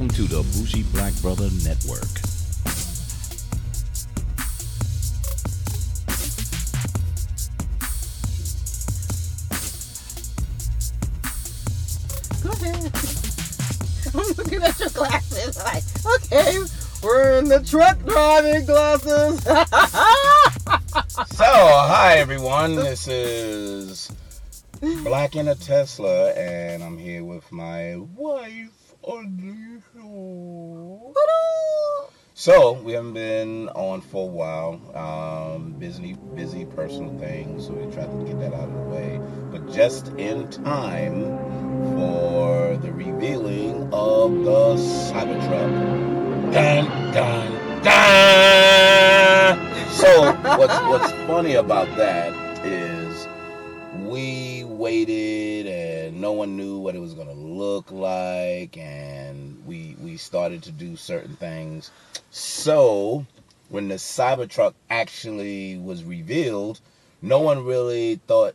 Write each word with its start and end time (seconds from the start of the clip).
Welcome 0.00 0.16
to 0.16 0.34
the 0.34 0.42
Bougie 0.56 0.82
Black 0.94 1.12
Brother 1.20 1.50
Network. 1.62 2.08
Go 12.42 12.48
ahead. 12.50 12.90
I'm 14.14 14.26
looking 14.38 14.62
at 14.62 14.80
your 14.80 14.88
glasses. 14.88 15.58
Like, 15.58 15.84
okay, 16.16 16.60
we're 17.02 17.38
in 17.38 17.50
the 17.50 17.60
truck 17.62 18.02
driving 18.06 18.64
glasses. 18.64 19.42
So, 21.36 21.44
hi 21.44 22.14
everyone. 22.16 22.74
This 22.74 23.06
is 23.06 24.10
Black 24.80 25.36
in 25.36 25.48
a 25.48 25.54
Tesla, 25.54 26.30
and 26.30 26.82
I'm 26.82 26.96
here 26.96 27.22
with 27.22 27.52
my 27.52 27.96
wife, 27.96 28.79
So, 32.34 32.72
we 32.72 32.92
haven't 32.92 33.14
been 33.14 33.68
on 33.70 34.00
for 34.00 34.24
a 34.24 34.32
while. 34.32 34.80
Um, 34.94 35.72
busy, 35.72 36.16
busy 36.34 36.64
personal 36.64 37.18
things, 37.18 37.66
so 37.66 37.72
we 37.72 37.92
tried 37.92 38.10
to 38.10 38.24
get 38.24 38.38
that 38.40 38.54
out 38.54 38.68
of 38.68 38.74
the 38.74 38.80
way. 38.80 39.20
But 39.50 39.72
just 39.72 40.08
in 40.18 40.50
time 40.50 41.38
for 41.96 42.76
the 42.76 42.92
revealing 42.92 43.90
of 43.92 44.32
the 44.44 44.76
Cybertruck. 44.76 46.52
Dun, 46.52 47.12
dun, 47.12 47.82
dun! 47.82 49.58
So, 49.90 50.32
what's, 50.58 50.78
what's 50.82 51.12
funny 51.26 51.54
about 51.54 51.88
that 51.96 52.32
is 52.64 52.99
we 53.98 54.64
waited 54.64 55.66
and 55.66 56.20
no 56.20 56.32
one 56.32 56.56
knew 56.56 56.78
what 56.78 56.94
it 56.94 57.00
was 57.00 57.14
going 57.14 57.26
to 57.26 57.34
look 57.34 57.90
like 57.90 58.76
and 58.76 59.60
we 59.66 59.96
we 60.00 60.16
started 60.16 60.62
to 60.62 60.70
do 60.70 60.94
certain 60.96 61.34
things 61.36 61.90
so 62.30 63.26
when 63.68 63.88
the 63.88 63.96
cybertruck 63.96 64.74
actually 64.90 65.76
was 65.76 66.04
revealed 66.04 66.80
no 67.20 67.40
one 67.40 67.64
really 67.64 68.20
thought 68.28 68.54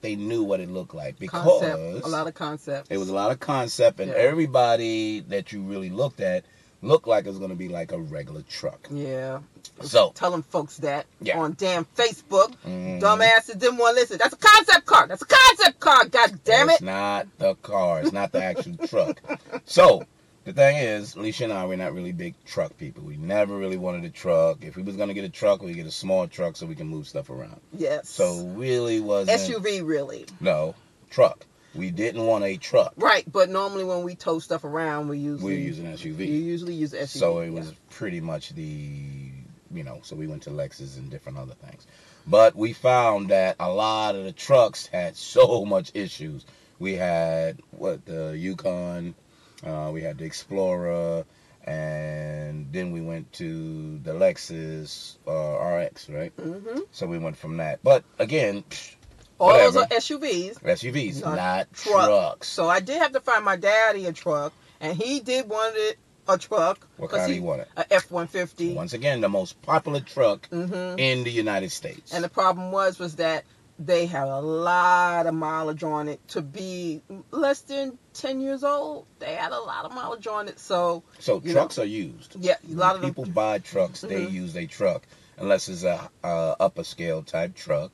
they 0.00 0.16
knew 0.16 0.42
what 0.42 0.58
it 0.58 0.70
looked 0.70 0.94
like 0.94 1.18
because 1.18 1.42
concept, 1.60 2.06
a 2.06 2.08
lot 2.08 2.26
of 2.26 2.34
concepts. 2.34 2.90
it 2.90 2.96
was 2.96 3.10
a 3.10 3.14
lot 3.14 3.30
of 3.30 3.38
concept 3.40 4.00
and 4.00 4.10
Yeah. 4.10 4.16
everybody 4.16 5.20
that 5.20 5.52
you 5.52 5.60
really 5.62 5.90
looked 5.90 6.20
at 6.20 6.44
looked 6.82 7.06
like 7.06 7.24
it 7.24 7.28
was 7.28 7.38
going 7.38 7.50
to 7.50 7.56
be 7.56 7.68
like 7.68 7.92
a 7.92 7.98
regular 7.98 8.42
truck 8.42 8.88
Yeah. 8.90 9.38
so 9.82 10.12
Telling 10.14 10.42
folks 10.42 10.78
that 10.78 11.06
Yeah. 11.20 11.38
on 11.38 11.54
damn 11.56 11.84
Facebook. 11.96 12.54
mhm. 12.66 13.00
Dumbasses 13.00 13.58
didn't 13.58 13.78
want 13.78 13.96
to 13.96 14.00
listen. 14.02 14.18
That's 14.18 14.34
a 14.34 14.36
concept 14.36 14.86
car. 14.86 15.06
That's 15.06 15.22
a 15.22 15.26
concept 15.26 15.80
car. 15.80 16.04
God 16.06 16.40
damn 16.44 16.68
it! 16.70 16.74
It's 16.74 16.82
not 16.82 17.26
the 17.38 17.54
car. 17.56 18.00
It's 18.02 18.12
not 18.12 18.32
the 18.32 18.42
actual 18.42 18.76
truck. 18.88 19.20
So 19.64 20.04
the 20.44 20.52
thing 20.52 20.76
is, 20.76 21.14
Alicia 21.14 21.44
and 21.44 21.52
I, 21.52 21.64
we're 21.66 21.76
not 21.76 21.94
really 21.94 22.10
big 22.12 22.34
truck 22.44 22.76
people. 22.76 23.04
We 23.04 23.16
never 23.16 23.56
really 23.56 23.76
wanted 23.76 24.04
a 24.04 24.10
truck. 24.10 24.58
If 24.64 24.76
we 24.76 24.82
was 24.82 24.96
gonna 24.96 25.14
get 25.14 25.24
a 25.24 25.28
truck, 25.28 25.62
we 25.62 25.72
get 25.74 25.86
a 25.86 25.90
small 25.92 26.26
truck 26.26 26.56
so 26.56 26.66
we 26.66 26.74
can 26.74 26.88
move 26.88 27.06
stuff 27.06 27.30
around. 27.30 27.60
Yes. 27.72 28.08
So 28.08 28.44
really 28.56 29.00
wasn't 29.00 29.38
SUV 29.40 29.86
really. 29.86 30.26
no 30.40 30.74
truck. 31.10 31.46
We 31.74 31.90
didn't 31.90 32.26
want 32.26 32.44
a 32.44 32.56
truck. 32.56 32.92
Right, 32.96 33.30
but 33.30 33.48
normally 33.48 33.84
when 33.84 34.02
we 34.02 34.14
tow 34.14 34.38
stuff 34.38 34.64
around, 34.64 35.08
we 35.08 35.18
usually 35.18 35.54
We 35.54 35.58
were 35.58 35.66
using 35.66 35.86
SUV. 35.86 36.18
You 36.26 36.34
usually 36.34 36.74
use 36.74 36.92
SUV. 36.92 37.08
So 37.08 37.38
it 37.40 37.46
yeah. 37.46 37.60
was 37.60 37.72
pretty 37.90 38.20
much 38.20 38.50
the, 38.50 38.62
you 39.72 39.84
know, 39.84 40.00
so 40.02 40.16
we 40.16 40.26
went 40.26 40.42
to 40.42 40.50
Lexus 40.50 40.98
and 40.98 41.10
different 41.10 41.38
other 41.38 41.54
things. 41.54 41.86
But 42.26 42.54
we 42.54 42.72
found 42.72 43.30
that 43.30 43.56
a 43.58 43.70
lot 43.72 44.14
of 44.14 44.24
the 44.24 44.32
trucks 44.32 44.86
had 44.86 45.16
so 45.34 45.64
much 45.64 45.90
issues. 45.94 46.44
We 46.78 46.94
had 46.94 47.60
what 47.70 48.04
the 48.04 48.36
Yukon, 48.36 49.14
uh, 49.64 49.90
we 49.92 50.02
had 50.02 50.18
the 50.18 50.24
Explorer, 50.24 51.24
and 51.64 52.66
then 52.72 52.90
we 52.92 53.00
went 53.00 53.32
to 53.34 53.98
the 53.98 54.12
Lexus 54.12 55.16
uh, 55.26 55.64
RX, 55.64 56.08
right? 56.08 56.32
hmm 56.32 56.80
So 56.90 57.06
we 57.06 57.18
went 57.18 57.36
from 57.36 57.58
that. 57.58 57.80
But 57.84 58.04
again, 58.18 58.64
psh, 58.68 58.96
All 59.42 59.54
those 59.54 59.76
are 59.76 59.86
SUVs. 59.86 60.60
SUVs, 60.62 61.22
Not 61.22 61.36
not, 61.36 61.72
truck. 61.72 62.04
trucks. 62.06 62.48
So 62.48 62.68
I 62.68 62.80
did 62.80 62.98
have 62.98 63.12
to 63.12 63.20
find 63.20 63.44
my 63.44 63.56
daddy 63.56 64.06
a 64.06 64.12
truck, 64.12 64.52
and 64.80 64.96
he 64.96 65.20
did 65.20 65.48
wanted 65.48 65.96
a 66.28 66.38
truck. 66.38 66.86
What 66.96 67.10
kind 67.10 67.28
he, 67.28 67.34
he 67.34 67.40
wanted? 67.40 67.66
A 67.76 67.92
F 67.92 68.10
one 68.10 68.28
fifty. 68.28 68.72
Once 68.74 68.92
again, 68.92 69.20
the 69.20 69.28
most 69.28 69.60
popular 69.62 70.00
truck 70.00 70.48
Mm-hmm. 70.50 70.98
in 70.98 71.24
the 71.24 71.30
United 71.30 71.70
States. 71.72 72.12
And 72.14 72.22
the 72.22 72.28
problem 72.28 72.70
was 72.72 72.98
was 72.98 73.16
that 73.16 73.44
they 73.78 74.06
had 74.06 74.28
a 74.28 74.38
lot 74.40 75.26
of 75.26 75.34
mileage 75.34 75.82
on 75.82 76.06
it 76.06 76.20
to 76.28 76.40
be 76.42 77.00
less 77.32 77.62
than 77.62 77.98
ten 78.14 78.40
years 78.40 78.62
old. 78.62 79.06
They 79.18 79.34
had 79.34 79.50
a 79.50 79.58
lot 79.58 79.84
of 79.86 79.92
mileage 79.92 80.26
on 80.28 80.46
it, 80.46 80.60
so 80.60 81.02
So 81.18 81.40
trucks 81.40 81.78
are 81.80 81.84
used. 81.84 82.36
yeah, 82.38 82.54
a 82.70 82.74
lot 82.74 82.94
of 82.94 83.00
them. 83.00 83.10
people 83.10 83.24
buy 83.24 83.58
trucks. 83.58 84.02
They 84.02 84.26
Mhm. 84.26 84.30
use 84.32 84.56
a 84.56 84.66
truck 84.66 85.02
unless 85.38 85.68
it's 85.68 85.82
a, 85.82 86.08
a 86.22 86.56
upper 86.60 86.84
scale 86.84 87.22
type 87.22 87.56
truck, 87.56 87.90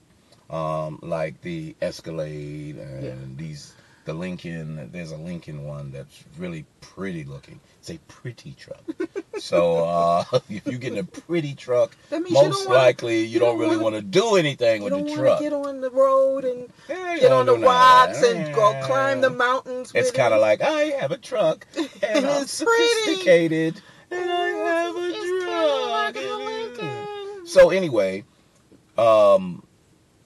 um, 0.50 0.98
like 1.02 1.40
the 1.42 1.74
Escalade 1.80 2.76
and 2.76 3.02
Yeah. 3.04 3.14
these. 3.36 3.72
The 4.04 4.14
Lincoln, 4.14 4.88
there's 4.90 5.10
a 5.12 5.18
Lincoln 5.18 5.66
one 5.66 5.92
that's 5.92 6.24
really 6.38 6.64
pretty 6.80 7.24
looking. 7.24 7.60
It's 7.80 7.90
a 7.90 7.98
pretty 8.08 8.54
truck. 8.58 8.82
so 9.38 9.84
uh, 9.84 10.24
if 10.48 10.66
you're 10.66 10.78
getting 10.78 10.98
a 11.00 11.04
pretty 11.04 11.54
truck, 11.54 11.94
means 12.10 12.30
you 12.30 12.34
most 12.34 12.66
wanna- 12.66 12.78
likely 12.78 13.18
you, 13.20 13.26
you 13.26 13.38
don't, 13.38 13.58
don't 13.58 13.68
really 13.68 13.76
wanna- 13.76 14.00
do 14.00 14.36
anything 14.36 14.78
You 14.80 14.84
with 14.84 14.92
don't 14.94 15.06
the 15.08 15.14
truck. 15.14 15.40
get 15.40 15.52
on 15.52 15.82
the 15.82 15.90
road 15.90 16.46
and 16.46 16.72
Yeah, 16.88 17.18
get 17.18 17.32
on 17.32 17.44
the 17.44 17.52
do 17.56 17.58
none 17.58 17.68
of 17.68 17.76
rocks 17.76 18.20
that. 18.22 18.34
and 18.34 18.54
go 18.54 18.80
climb 18.86 19.20
the 19.20 19.28
mountains. 19.28 19.92
It's 19.94 20.10
kind 20.10 20.32
of 20.32 20.38
it. 20.38 20.40
like 20.40 20.62
I 20.62 20.80
have 21.00 21.10
a 21.10 21.18
truck 21.18 21.66
and 21.76 21.86
And 22.02 22.26
I'm 22.26 22.42
it's 22.44 22.64
pretty. 22.64 22.88
sophisticated 23.04 23.82
and 24.10 24.30
I 24.30 24.48
have 24.48 24.96
a 24.96 25.08
It's 25.12 25.44
truck. 25.44 26.14
like 26.80 26.82
a 26.82 27.46
So 27.46 27.68
anyway, 27.68 28.24
um, 28.96 29.62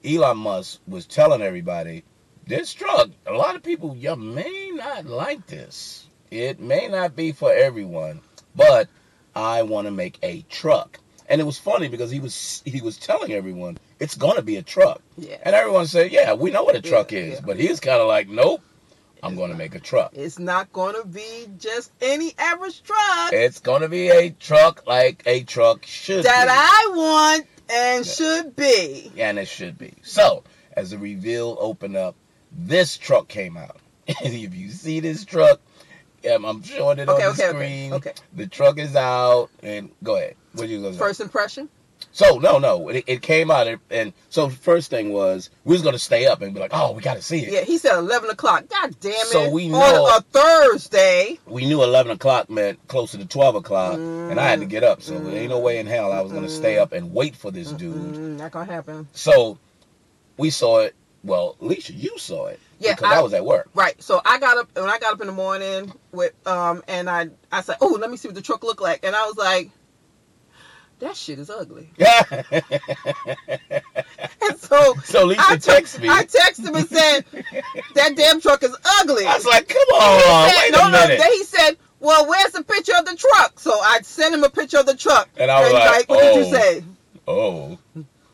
Elon 0.05 0.37
Musk 0.37 0.79
was 0.87 1.05
telling 1.05 1.41
everybody 1.41 2.03
this 2.45 2.73
truck. 2.73 3.09
A 3.25 3.33
lot 3.33 3.55
of 3.55 3.63
people 3.63 3.95
you 3.95 4.15
may 4.15 4.71
not 4.73 5.05
like 5.05 5.47
this. 5.47 6.05
It 6.31 6.59
may 6.59 6.87
not 6.87 7.15
be 7.15 7.31
for 7.31 7.53
everyone, 7.53 8.21
but 8.55 8.89
I 9.35 9.63
want 9.63 9.87
to 9.87 9.91
make 9.91 10.19
a 10.23 10.41
truck. 10.49 10.99
And 11.29 11.39
it 11.39 11.45
was 11.45 11.57
funny 11.57 11.87
because 11.87 12.11
he 12.11 12.19
was 12.19 12.61
he 12.65 12.81
was 12.81 12.97
telling 12.97 13.31
everyone 13.31 13.77
it's 13.99 14.15
gonna 14.15 14.41
be 14.41 14.57
a 14.57 14.61
truck, 14.61 15.01
Yeah. 15.17 15.37
and 15.43 15.55
everyone 15.55 15.87
said, 15.87 16.11
"Yeah, 16.11 16.33
we 16.33 16.51
know 16.51 16.63
what 16.63 16.75
a 16.75 16.81
truck 16.81 17.11
Yeah, 17.11 17.19
is," 17.19 17.33
yeah. 17.35 17.45
but 17.45 17.57
he's 17.57 17.79
kind 17.79 18.01
of 18.01 18.07
like, 18.07 18.27
"Nope, 18.27 18.61
I'm 19.23 19.35
gonna 19.35 19.49
not. 19.53 19.57
make 19.57 19.73
a 19.75 19.79
truck." 19.79 20.11
It's 20.13 20.37
not 20.37 20.73
going 20.73 20.95
to 21.01 21.07
be 21.07 21.47
just 21.57 21.91
any 22.01 22.33
average 22.37 22.83
truck 22.83 23.31
It's 23.31 23.59
gonna 23.61 23.87
be 23.87 24.09
a 24.09 24.31
truck 24.31 24.85
like 24.85 25.23
a 25.25 25.43
truck 25.43 25.85
should 25.85 26.25
that 26.25 26.45
be. 26.45 26.51
I 26.51 26.95
want 26.97 27.47
and 27.73 28.05
Yeah. 28.05 28.11
should 28.13 28.55
be. 28.55 29.11
and 29.17 29.39
it 29.39 29.47
should 29.47 29.77
be. 29.77 29.93
So, 30.03 30.43
as 30.73 30.91
the 30.91 30.97
reveal 30.97 31.57
opened 31.59 31.95
up, 31.95 32.15
this 32.51 32.97
truck 32.97 33.27
came 33.27 33.57
out. 33.57 33.77
And 34.07 34.17
if 34.33 34.53
you 34.55 34.69
see 34.69 34.99
this 34.99 35.25
truck, 35.25 35.59
um, 36.33 36.45
I'm 36.45 36.61
showing 36.63 36.99
it 36.99 37.09
Okay, 37.09 37.25
on 37.25 37.35
the 37.35 37.43
okay, 37.43 37.49
okay, 37.49 37.57
screen. 37.57 37.93
okay. 37.93 38.13
The 38.33 38.47
truck 38.47 38.77
is 38.79 38.95
out, 38.95 39.49
and 39.61 39.91
go 40.03 40.15
ahead. 40.17 40.35
What 40.53 40.69
you 40.69 40.81
gonna? 40.81 40.93
First 40.95 41.19
impression? 41.19 41.67
So 42.15 42.37
no, 42.37 42.59
no, 42.59 42.89
it, 42.89 43.03
it 43.07 43.21
came 43.23 43.49
out, 43.49 43.65
and, 43.67 43.79
and 43.89 44.13
so 44.29 44.47
first 44.47 44.91
thing 44.91 45.11
was 45.11 45.49
we 45.65 45.73
was 45.73 45.81
gonna 45.81 45.97
stay 45.97 46.27
up 46.27 46.41
and 46.43 46.53
be 46.53 46.59
like, 46.59 46.69
oh, 46.73 46.91
we 46.91 47.01
gotta 47.01 47.23
see 47.23 47.39
it. 47.39 47.51
Yeah, 47.51 47.61
he 47.61 47.79
said 47.79 47.97
11 47.97 48.29
o'clock. 48.29 48.65
God 48.69 48.95
damn 48.99 49.11
it. 49.13 49.17
So 49.27 49.49
we 49.49 49.67
know- 49.67 49.79
On 50.05 50.19
a 50.19 50.21
Thursday. 50.21 51.39
We 51.47 51.65
knew 51.65 51.81
11 51.83 52.11
o'clock 52.11 52.49
meant 52.51 52.87
closer 52.87 53.17
to 53.17 53.25
12 53.25 53.55
o'clock, 53.55 53.95
and 53.95 54.39
I 54.39 54.43
had 54.47 54.59
to 54.59 54.65
get 54.67 54.83
up. 54.83 55.01
So 55.01 55.13
Mm. 55.13 55.25
there 55.25 55.41
ain't 55.41 55.49
no 55.49 55.59
way 55.59 55.79
in 55.79 55.87
hell 55.87 56.11
I 56.11 56.21
was 56.21 56.31
gonna 56.31 56.49
stay 56.49 56.77
up 56.77 56.91
and 56.93 57.13
wait 57.13 57.35
for 57.35 57.49
this 57.51 57.71
dude. 57.71 57.95
Mm, 57.95 58.37
not 58.37 58.51
going 58.51 58.67
to 58.67 58.73
happen. 58.73 59.07
So 59.13 59.57
we 60.37 60.49
saw 60.51 60.81
it. 60.81 60.93
Well, 61.23 61.55
Alicia, 61.61 61.93
you 61.93 62.17
saw 62.19 62.47
it. 62.47 62.59
Yeah, 62.79 62.93
because 62.95 63.11
I, 63.13 63.19
I- 63.19 63.21
was 63.21 63.33
at 63.33 63.45
work. 63.45 63.69
Right. 63.73 64.01
So 64.03 64.21
I 64.25 64.39
got 64.39 64.57
up 64.57 64.69
when 64.75 64.85
I 64.89 64.99
got 64.99 65.13
up 65.13 65.21
in 65.21 65.27
the 65.27 65.33
morning 65.33 65.93
with 66.11 66.33
um 66.45 66.83
and 66.87 67.09
I 67.09 67.29
I 67.51 67.61
said, 67.61 67.77
"Oh, 67.81 67.97
let 67.99 68.11
me 68.11 68.17
see 68.17 68.27
what 68.27 68.35
the 68.35 68.41
truck 68.41 68.61
looked 68.63 68.81
like." 68.81 69.05
And 69.05 69.15
I 69.15 69.25
was 69.25 69.37
like, 69.37 69.71
"That 71.03 71.15
shit 71.15 71.39
is 71.39 71.49
ugly." 71.49 71.91
And 74.49 74.57
so 74.59 74.95
so 75.05 75.25
Alicia 75.25 75.41
I 75.41 75.55
texted 75.55 76.01
me. 76.01 76.09
I 76.09 76.25
texted 76.25 76.67
him 76.67 76.75
and 76.75 76.87
said, 76.87 77.25
"That 77.95 78.15
damn 78.15 78.41
truck 78.41 78.63
is 78.63 78.75
ugly." 78.99 79.25
I 79.25 79.35
was 79.35 79.45
like, 79.45 79.67
come 79.67 79.77
on, 79.77 80.49
said- 80.49 80.61
wait 80.61 80.71
no, 80.73 80.79
a 80.79 80.91
no. 80.91 81.01
minute. 81.01 81.19
Then 81.19 81.31
he 81.31 81.43
said, 81.43 81.77
"Well, 81.99 82.27
where's 82.27 82.51
the 82.51 82.63
picture 82.63 82.93
of 82.97 83.05
the 83.05 83.15
truck?" 83.15 83.59
So 83.59 83.71
I 83.71 84.01
sent 84.01 84.33
him 84.33 84.43
a 84.43 84.49
picture 84.49 84.79
of 84.79 84.85
the 84.85 84.95
truck. 84.95 85.29
And 85.37 85.49
I 85.49 85.61
was 85.61 85.73
like, 85.73 86.09
"What 86.09 86.21
did 86.21 86.35
oh. 86.35 86.39
you 86.39 86.45
say?" 86.45 86.83
oh, 87.27 87.77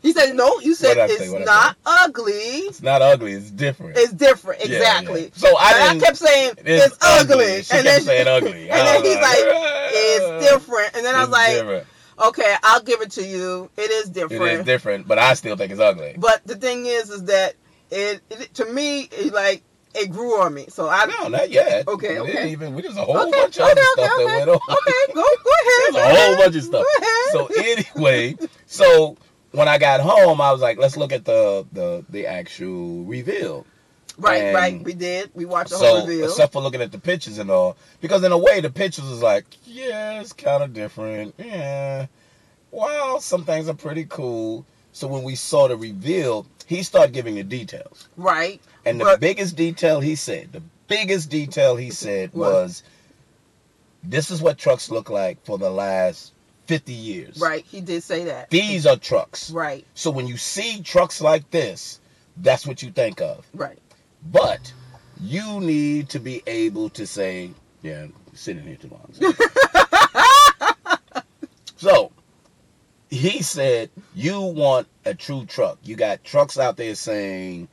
He 0.02 0.12
said, 0.12 0.34
"No, 0.34 0.58
you 0.60 0.74
said 0.74 0.96
What'd 0.96 1.04
I 1.04 1.14
say? 1.14 1.24
it's 1.26 1.46
not 1.46 1.76
ugly. 1.86 2.32
it's 2.32 2.82
not 2.82 3.02
ugly. 3.02 3.32
It's 3.32 3.50
different. 3.50 3.96
It's 3.96 4.12
different." 4.12 4.64
Exactly. 4.64 5.24
yeah. 5.24 5.28
So 5.34 5.48
I. 5.58 5.90
I 5.90 5.98
kept 5.98 6.16
saying 6.16 6.54
it's 6.58 6.86
it's, 6.86 6.98
ugly, 7.02 7.62
She 7.62 7.76
and 7.76 7.84
kept 7.84 7.84
then 7.84 8.00
saying 8.02 8.26
ugly. 8.28 8.70
and 8.70 8.86
then 8.86 9.04
he's 9.04 9.16
like, 9.16 9.44
"Uh, 9.44 9.88
it's 9.92 10.50
different. 10.50 10.96
And 10.96 11.04
then 11.04 11.14
I 11.14 11.20
was 11.20 11.30
like, 11.30 11.52
different. 11.56 11.86
Okay, 12.20 12.54
I'll 12.62 12.82
give 12.82 13.00
it 13.00 13.12
to 13.12 13.24
you. 13.24 13.70
It 13.76 13.90
is 13.90 14.10
different. 14.10 14.42
It 14.42 14.60
is 14.60 14.64
different, 14.64 15.08
but 15.08 15.18
I 15.18 15.34
still 15.34 15.56
think 15.56 15.72
it's 15.72 15.80
ugly. 15.80 16.14
But 16.16 16.46
the 16.46 16.56
thing 16.56 16.86
is, 16.86 17.10
is 17.10 17.24
that 17.24 17.54
it, 17.90 18.20
it 18.30 18.54
to 18.54 18.66
me, 18.66 19.02
it, 19.02 19.32
like 19.32 19.62
it 19.94 20.10
grew 20.10 20.40
on 20.40 20.54
me. 20.54 20.66
So 20.68 20.88
I 20.88 21.06
No, 21.06 21.28
not 21.28 21.50
yet. 21.50 21.88
Okay, 21.88 22.14
We 22.14 22.20
okay. 22.20 22.32
didn't 22.32 22.48
even. 22.50 22.74
We 22.74 22.82
just 22.82 22.98
a 22.98 23.02
whole 23.02 23.18
okay, 23.18 23.30
bunch 23.30 23.56
of 23.58 23.62
okay, 23.62 23.72
other 23.72 23.80
okay, 23.80 24.04
stuff 24.04 24.12
okay. 24.14 24.24
that 24.26 24.38
went 24.38 24.50
on. 24.50 24.56
Okay, 24.56 25.14
go 25.14 25.22
go 25.22 25.50
ahead. 25.62 25.94
There's 25.94 25.96
a 25.96 26.14
whole 26.20 26.36
bunch 26.36 26.56
of 26.56 26.62
stuff. 26.64 26.84
Go 26.84 27.04
ahead. 27.04 27.86
So 27.86 27.96
anyway, 27.96 28.36
so 28.66 29.16
when 29.52 29.68
I 29.68 29.78
got 29.78 30.00
home, 30.00 30.40
I 30.40 30.52
was 30.52 30.60
like, 30.60 30.78
let's 30.78 30.96
look 30.96 31.12
at 31.12 31.24
the 31.24 31.66
the 31.72 32.04
the 32.08 32.26
actual 32.26 33.04
reveal. 33.04 33.66
Right, 34.22 34.42
and 34.44 34.54
right. 34.54 34.82
We 34.84 34.92
did. 34.94 35.30
We 35.34 35.44
watched 35.44 35.70
the 35.70 35.76
whole 35.78 36.00
So 36.02 36.06
reveal. 36.06 36.26
except 36.26 36.52
for 36.52 36.62
looking 36.62 36.80
at 36.82 36.92
the 36.92 36.98
pictures 36.98 37.38
and 37.38 37.50
all, 37.50 37.76
because 38.00 38.22
in 38.24 38.32
a 38.32 38.38
way 38.38 38.60
the 38.60 38.70
pictures 38.70 39.04
was 39.08 39.22
like, 39.22 39.44
yeah, 39.64 40.20
it's 40.20 40.32
kind 40.32 40.62
of 40.62 40.72
different. 40.74 41.34
Yeah, 41.38 42.06
wow, 42.70 43.18
some 43.20 43.44
things 43.44 43.68
are 43.68 43.74
pretty 43.74 44.06
cool. 44.08 44.64
So 44.92 45.06
when 45.06 45.22
we 45.22 45.34
saw 45.36 45.68
the 45.68 45.76
reveal, 45.76 46.46
he 46.66 46.82
started 46.82 47.12
giving 47.14 47.36
the 47.36 47.44
details, 47.44 48.08
right. 48.16 48.60
and 48.84 49.00
the 49.00 49.04
But- 49.04 49.20
biggest 49.20 49.56
detail 49.56 50.00
he 50.00 50.14
said, 50.16 50.52
the 50.52 50.62
biggest 50.88 51.30
detail 51.30 51.76
he 51.76 51.90
said 51.90 52.32
was, 52.34 52.82
this 54.02 54.30
is 54.30 54.40
what 54.42 54.58
trucks 54.58 54.90
look 54.90 55.10
like 55.10 55.44
for 55.44 55.58
the 55.58 55.70
last 55.70 56.32
50 56.66 56.92
years. 56.92 57.38
Right. 57.40 57.64
He 57.66 57.80
did 57.80 58.02
say 58.02 58.24
that. 58.24 58.48
These 58.50 58.86
are 58.86 58.96
trucks. 58.96 59.50
Right. 59.50 59.84
So 59.94 60.10
when 60.10 60.26
you 60.26 60.36
see 60.36 60.82
trucks 60.82 61.20
like 61.20 61.50
this, 61.50 62.00
that's 62.36 62.66
what 62.66 62.82
you 62.82 62.90
think 62.92 63.20
of. 63.20 63.46
Right. 63.54 63.78
But 64.24 64.72
you 65.20 65.60
need 65.60 66.08
to 66.10 66.18
be 66.18 66.42
able 66.46 66.90
to 66.90 67.06
say, 67.06 67.50
yeah, 67.82 68.02
I'm 68.02 68.14
sitting 68.34 68.64
here 68.64 68.76
too 68.76 68.90
long. 68.90 69.34
so 71.76 72.12
he 73.10 73.42
said, 73.42 73.90
you 74.14 74.40
want 74.40 74.86
a 75.04 75.14
true 75.14 75.44
truck. 75.46 75.78
You 75.82 75.96
got 75.96 76.22
trucks 76.24 76.58
out 76.58 76.76
there 76.76 76.94
saying, 76.94 77.68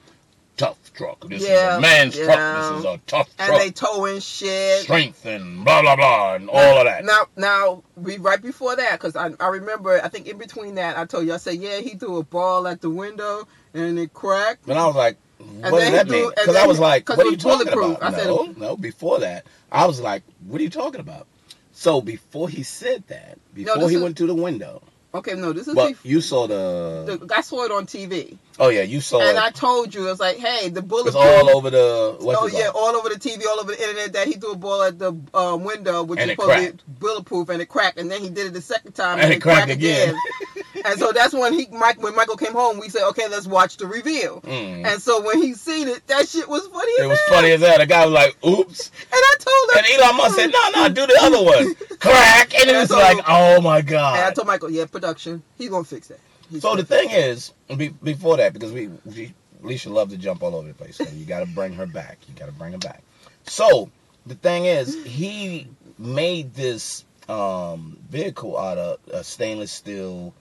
tough 0.58 0.92
truck. 0.94 1.28
This 1.30 1.44
is 1.44 1.50
a 1.50 1.80
man's 1.80 2.18
yeah. 2.18 2.26
truck. 2.26 2.72
This 2.72 2.80
is 2.80 2.86
a 2.86 2.98
tough 3.06 3.30
And 3.38 3.48
truck. 3.48 3.50
And 3.50 3.62
they 3.62 3.72
towing 3.72 4.20
shit. 4.20 4.82
Strength 4.82 5.26
and 5.26 5.64
blah, 5.64 5.82
blah, 5.82 5.96
blah, 5.96 6.36
and 6.36 6.50
all 6.50 6.80
of 6.80 6.86
that. 6.86 7.06
Now, 7.06 7.28
now, 7.36 7.84
we 7.96 8.18
right 8.18 8.42
before 8.42 8.76
that, 8.76 8.94
because 8.94 9.16
I, 9.16 9.32
I 9.40 9.50
remember, 9.50 10.02
I 10.04 10.10
think 10.10 10.28
in 10.28 10.38
between 10.38 10.76
that, 10.76 10.98
I 10.98 11.06
told 11.06 11.28
you, 11.28 11.34
I 11.34 11.38
said, 11.38 11.56
yeah, 11.56 11.80
he 11.80 11.92
threw 11.92 12.18
a 12.18 12.24
ball 12.24 12.68
at 12.68 12.82
the 12.82 12.90
window 12.90 13.48
and 13.74 14.00
it 14.00 14.14
cracked. 14.14 14.68
And 14.68 14.78
I 14.78 14.88
was 14.88 14.96
like, 14.96 15.18
what 15.40 15.80
does 15.80 15.92
that 15.92 16.08
mean? 16.10 16.30
Because 16.30 16.56
I 16.56 16.66
was 16.68 16.80
like, 16.80 17.08
what 17.10 17.20
are 17.20 17.30
you 17.30 17.38
talking 17.38 17.68
about? 17.68 18.02
I 18.04 18.12
said- 18.12 18.28
no, 18.28 18.54
no, 18.58 18.78
before 18.78 19.20
that. 19.20 19.46
I 19.72 19.86
was 19.86 20.00
like, 20.02 20.24
what 20.46 20.60
are 20.60 20.64
you 20.64 20.70
talking 20.70 21.00
about? 21.02 21.28
So 21.74 22.02
before 22.02 22.50
he 22.50 22.64
said 22.64 23.04
that, 23.08 23.38
before 23.54 23.78
this 23.78 23.90
he 23.92 23.96
is- 23.98 24.02
went 24.02 24.18
to 24.18 24.28
the 24.28 24.36
window, 24.36 24.82
Okay, 25.14 25.34
no, 25.36 25.52
this 25.54 25.68
is 25.68 25.74
but 25.74 25.88
before. 25.90 26.12
you 26.12 26.22
saw 26.22 26.48
the, 26.48 27.18
The, 27.26 27.34
I 27.34 27.42
saw 27.42 27.64
it 27.64 27.72
on 27.72 27.86
TV, 27.88 28.38
oh 28.60 28.68
yeah, 28.70 28.82
you 28.82 29.00
saw 29.02 29.20
it. 29.22 29.30
and 29.30 29.38
it. 29.38 29.44
I 29.44 29.50
told 29.52 29.94
you, 29.96 30.12
it's 30.12 30.20
like, 30.20 30.38
hey, 30.38 30.70
the 30.70 30.80
It 30.80 30.88
bulletproof. 30.88 31.16
all 31.16 31.50
over 31.56 31.70
the, 31.70 32.18
oh 32.20 32.48
yeah, 32.48 32.70
all 32.76 32.94
over 32.96 33.10
the 33.10 33.16
TV, 33.16 33.44
all 33.50 33.60
over 33.60 33.72
the 33.72 33.82
internet 33.82 34.14
that 34.14 34.28
he 34.28 34.34
threw 34.34 34.52
a 34.52 34.56
ball 34.58 34.84
at 34.84 35.00
the 35.00 35.14
um, 35.34 35.64
window, 35.64 36.04
which 36.04 36.20
And 36.20 36.30
is 36.30 36.36
supposed 36.38 36.68
to 36.68 36.74
be 36.74 36.84
bulletproof, 37.00 37.50
and 37.50 37.62
it 37.62 37.68
cracked, 37.68 37.98
and 37.98 38.12
then 38.12 38.22
he 38.22 38.30
did 38.30 38.48
it 38.48 38.54
the 38.54 38.62
second 38.62 38.92
time, 38.94 39.14
And 39.14 39.22
and, 39.24 39.34
it 39.34 39.42
cracked 39.42 39.72
again. 39.72 40.14
and 40.88 41.00
so 41.00 41.12
that's 41.12 41.34
when 41.34 41.54
he, 41.54 41.68
Mike, 41.72 42.02
when 42.02 42.16
Michael 42.16 42.38
came 42.38 42.54
home, 42.54 42.80
we 42.80 42.90
said, 42.90 43.08
okay, 43.10 43.28
let's 43.28 43.48
watch 43.48 43.78
the 43.78 43.88
reveal. 43.88 44.42
Mm. 44.42 44.86
And 44.86 45.02
so 45.02 45.22
when 45.22 45.42
he 45.42 45.54
seen 45.54 45.88
it, 45.88 46.06
that 46.08 46.28
shit 46.28 46.48
was 46.48 46.68
funny. 46.68 46.92
It 46.94 47.04
as 47.04 47.10
was 47.10 47.20
funny 47.30 47.52
as 47.52 47.62
hell. 47.62 47.78
The 47.78 47.86
guy 47.86 48.06
was 48.06 48.14
like, 48.14 48.46
oops. 48.46 48.92
And 49.02 49.14
I 49.14 49.36
told 49.40 49.72
him. 49.72 49.78
And 49.78 50.02
Elon 50.02 50.18
Musk 50.18 50.36
said, 50.36 50.52
no, 50.52 50.70
no, 50.76 50.90
do 50.90 51.08
the 51.08 51.18
other 51.22 51.44
one. 51.44 51.76
Crack. 52.00 52.54
And 52.60 52.70
it 52.70 52.76
was 52.76 52.92
like, 52.92 53.18
oh 53.28 53.62
my 53.62 53.82
god. 53.82 54.18
And 54.18 54.26
I 54.26 54.34
told 54.34 54.48
Michael, 54.48 54.70
yeah, 54.70 54.86
production, 54.86 55.42
he's 55.58 55.70
gonna 55.70 55.84
fix 55.84 56.08
that. 56.08 56.20
He's 56.50 56.62
So 56.62 56.76
the 56.76 56.84
thing 56.84 57.10
is, 57.12 57.54
be, 57.76 57.90
before 57.90 58.38
that, 58.38 58.54
because 58.54 58.72
we, 58.72 58.88
we 59.06 59.34
Alicia 59.64 59.90
loves 59.90 60.14
to 60.14 60.18
jump 60.18 60.44
all 60.44 60.56
over 60.56 60.68
the 60.68 60.74
place, 60.74 60.98
so 60.98 61.06
you 61.14 61.26
got 61.26 61.40
to 61.40 61.46
bring 61.48 61.74
her 61.74 61.86
back. 61.86 62.20
You 62.28 62.34
got 62.36 62.46
to 62.48 62.52
bring 62.52 62.74
her 62.74 62.78
back. 62.78 63.02
So 63.46 63.90
the 64.26 64.36
thing 64.36 64.66
is, 64.66 65.04
he 65.04 65.68
made 65.98 66.54
this 66.54 67.06
um, 67.28 67.98
vehicle 68.10 68.58
out 68.58 68.78
of 68.78 69.00
a 69.12 69.24
stainless 69.24 69.72
steel 69.72 70.34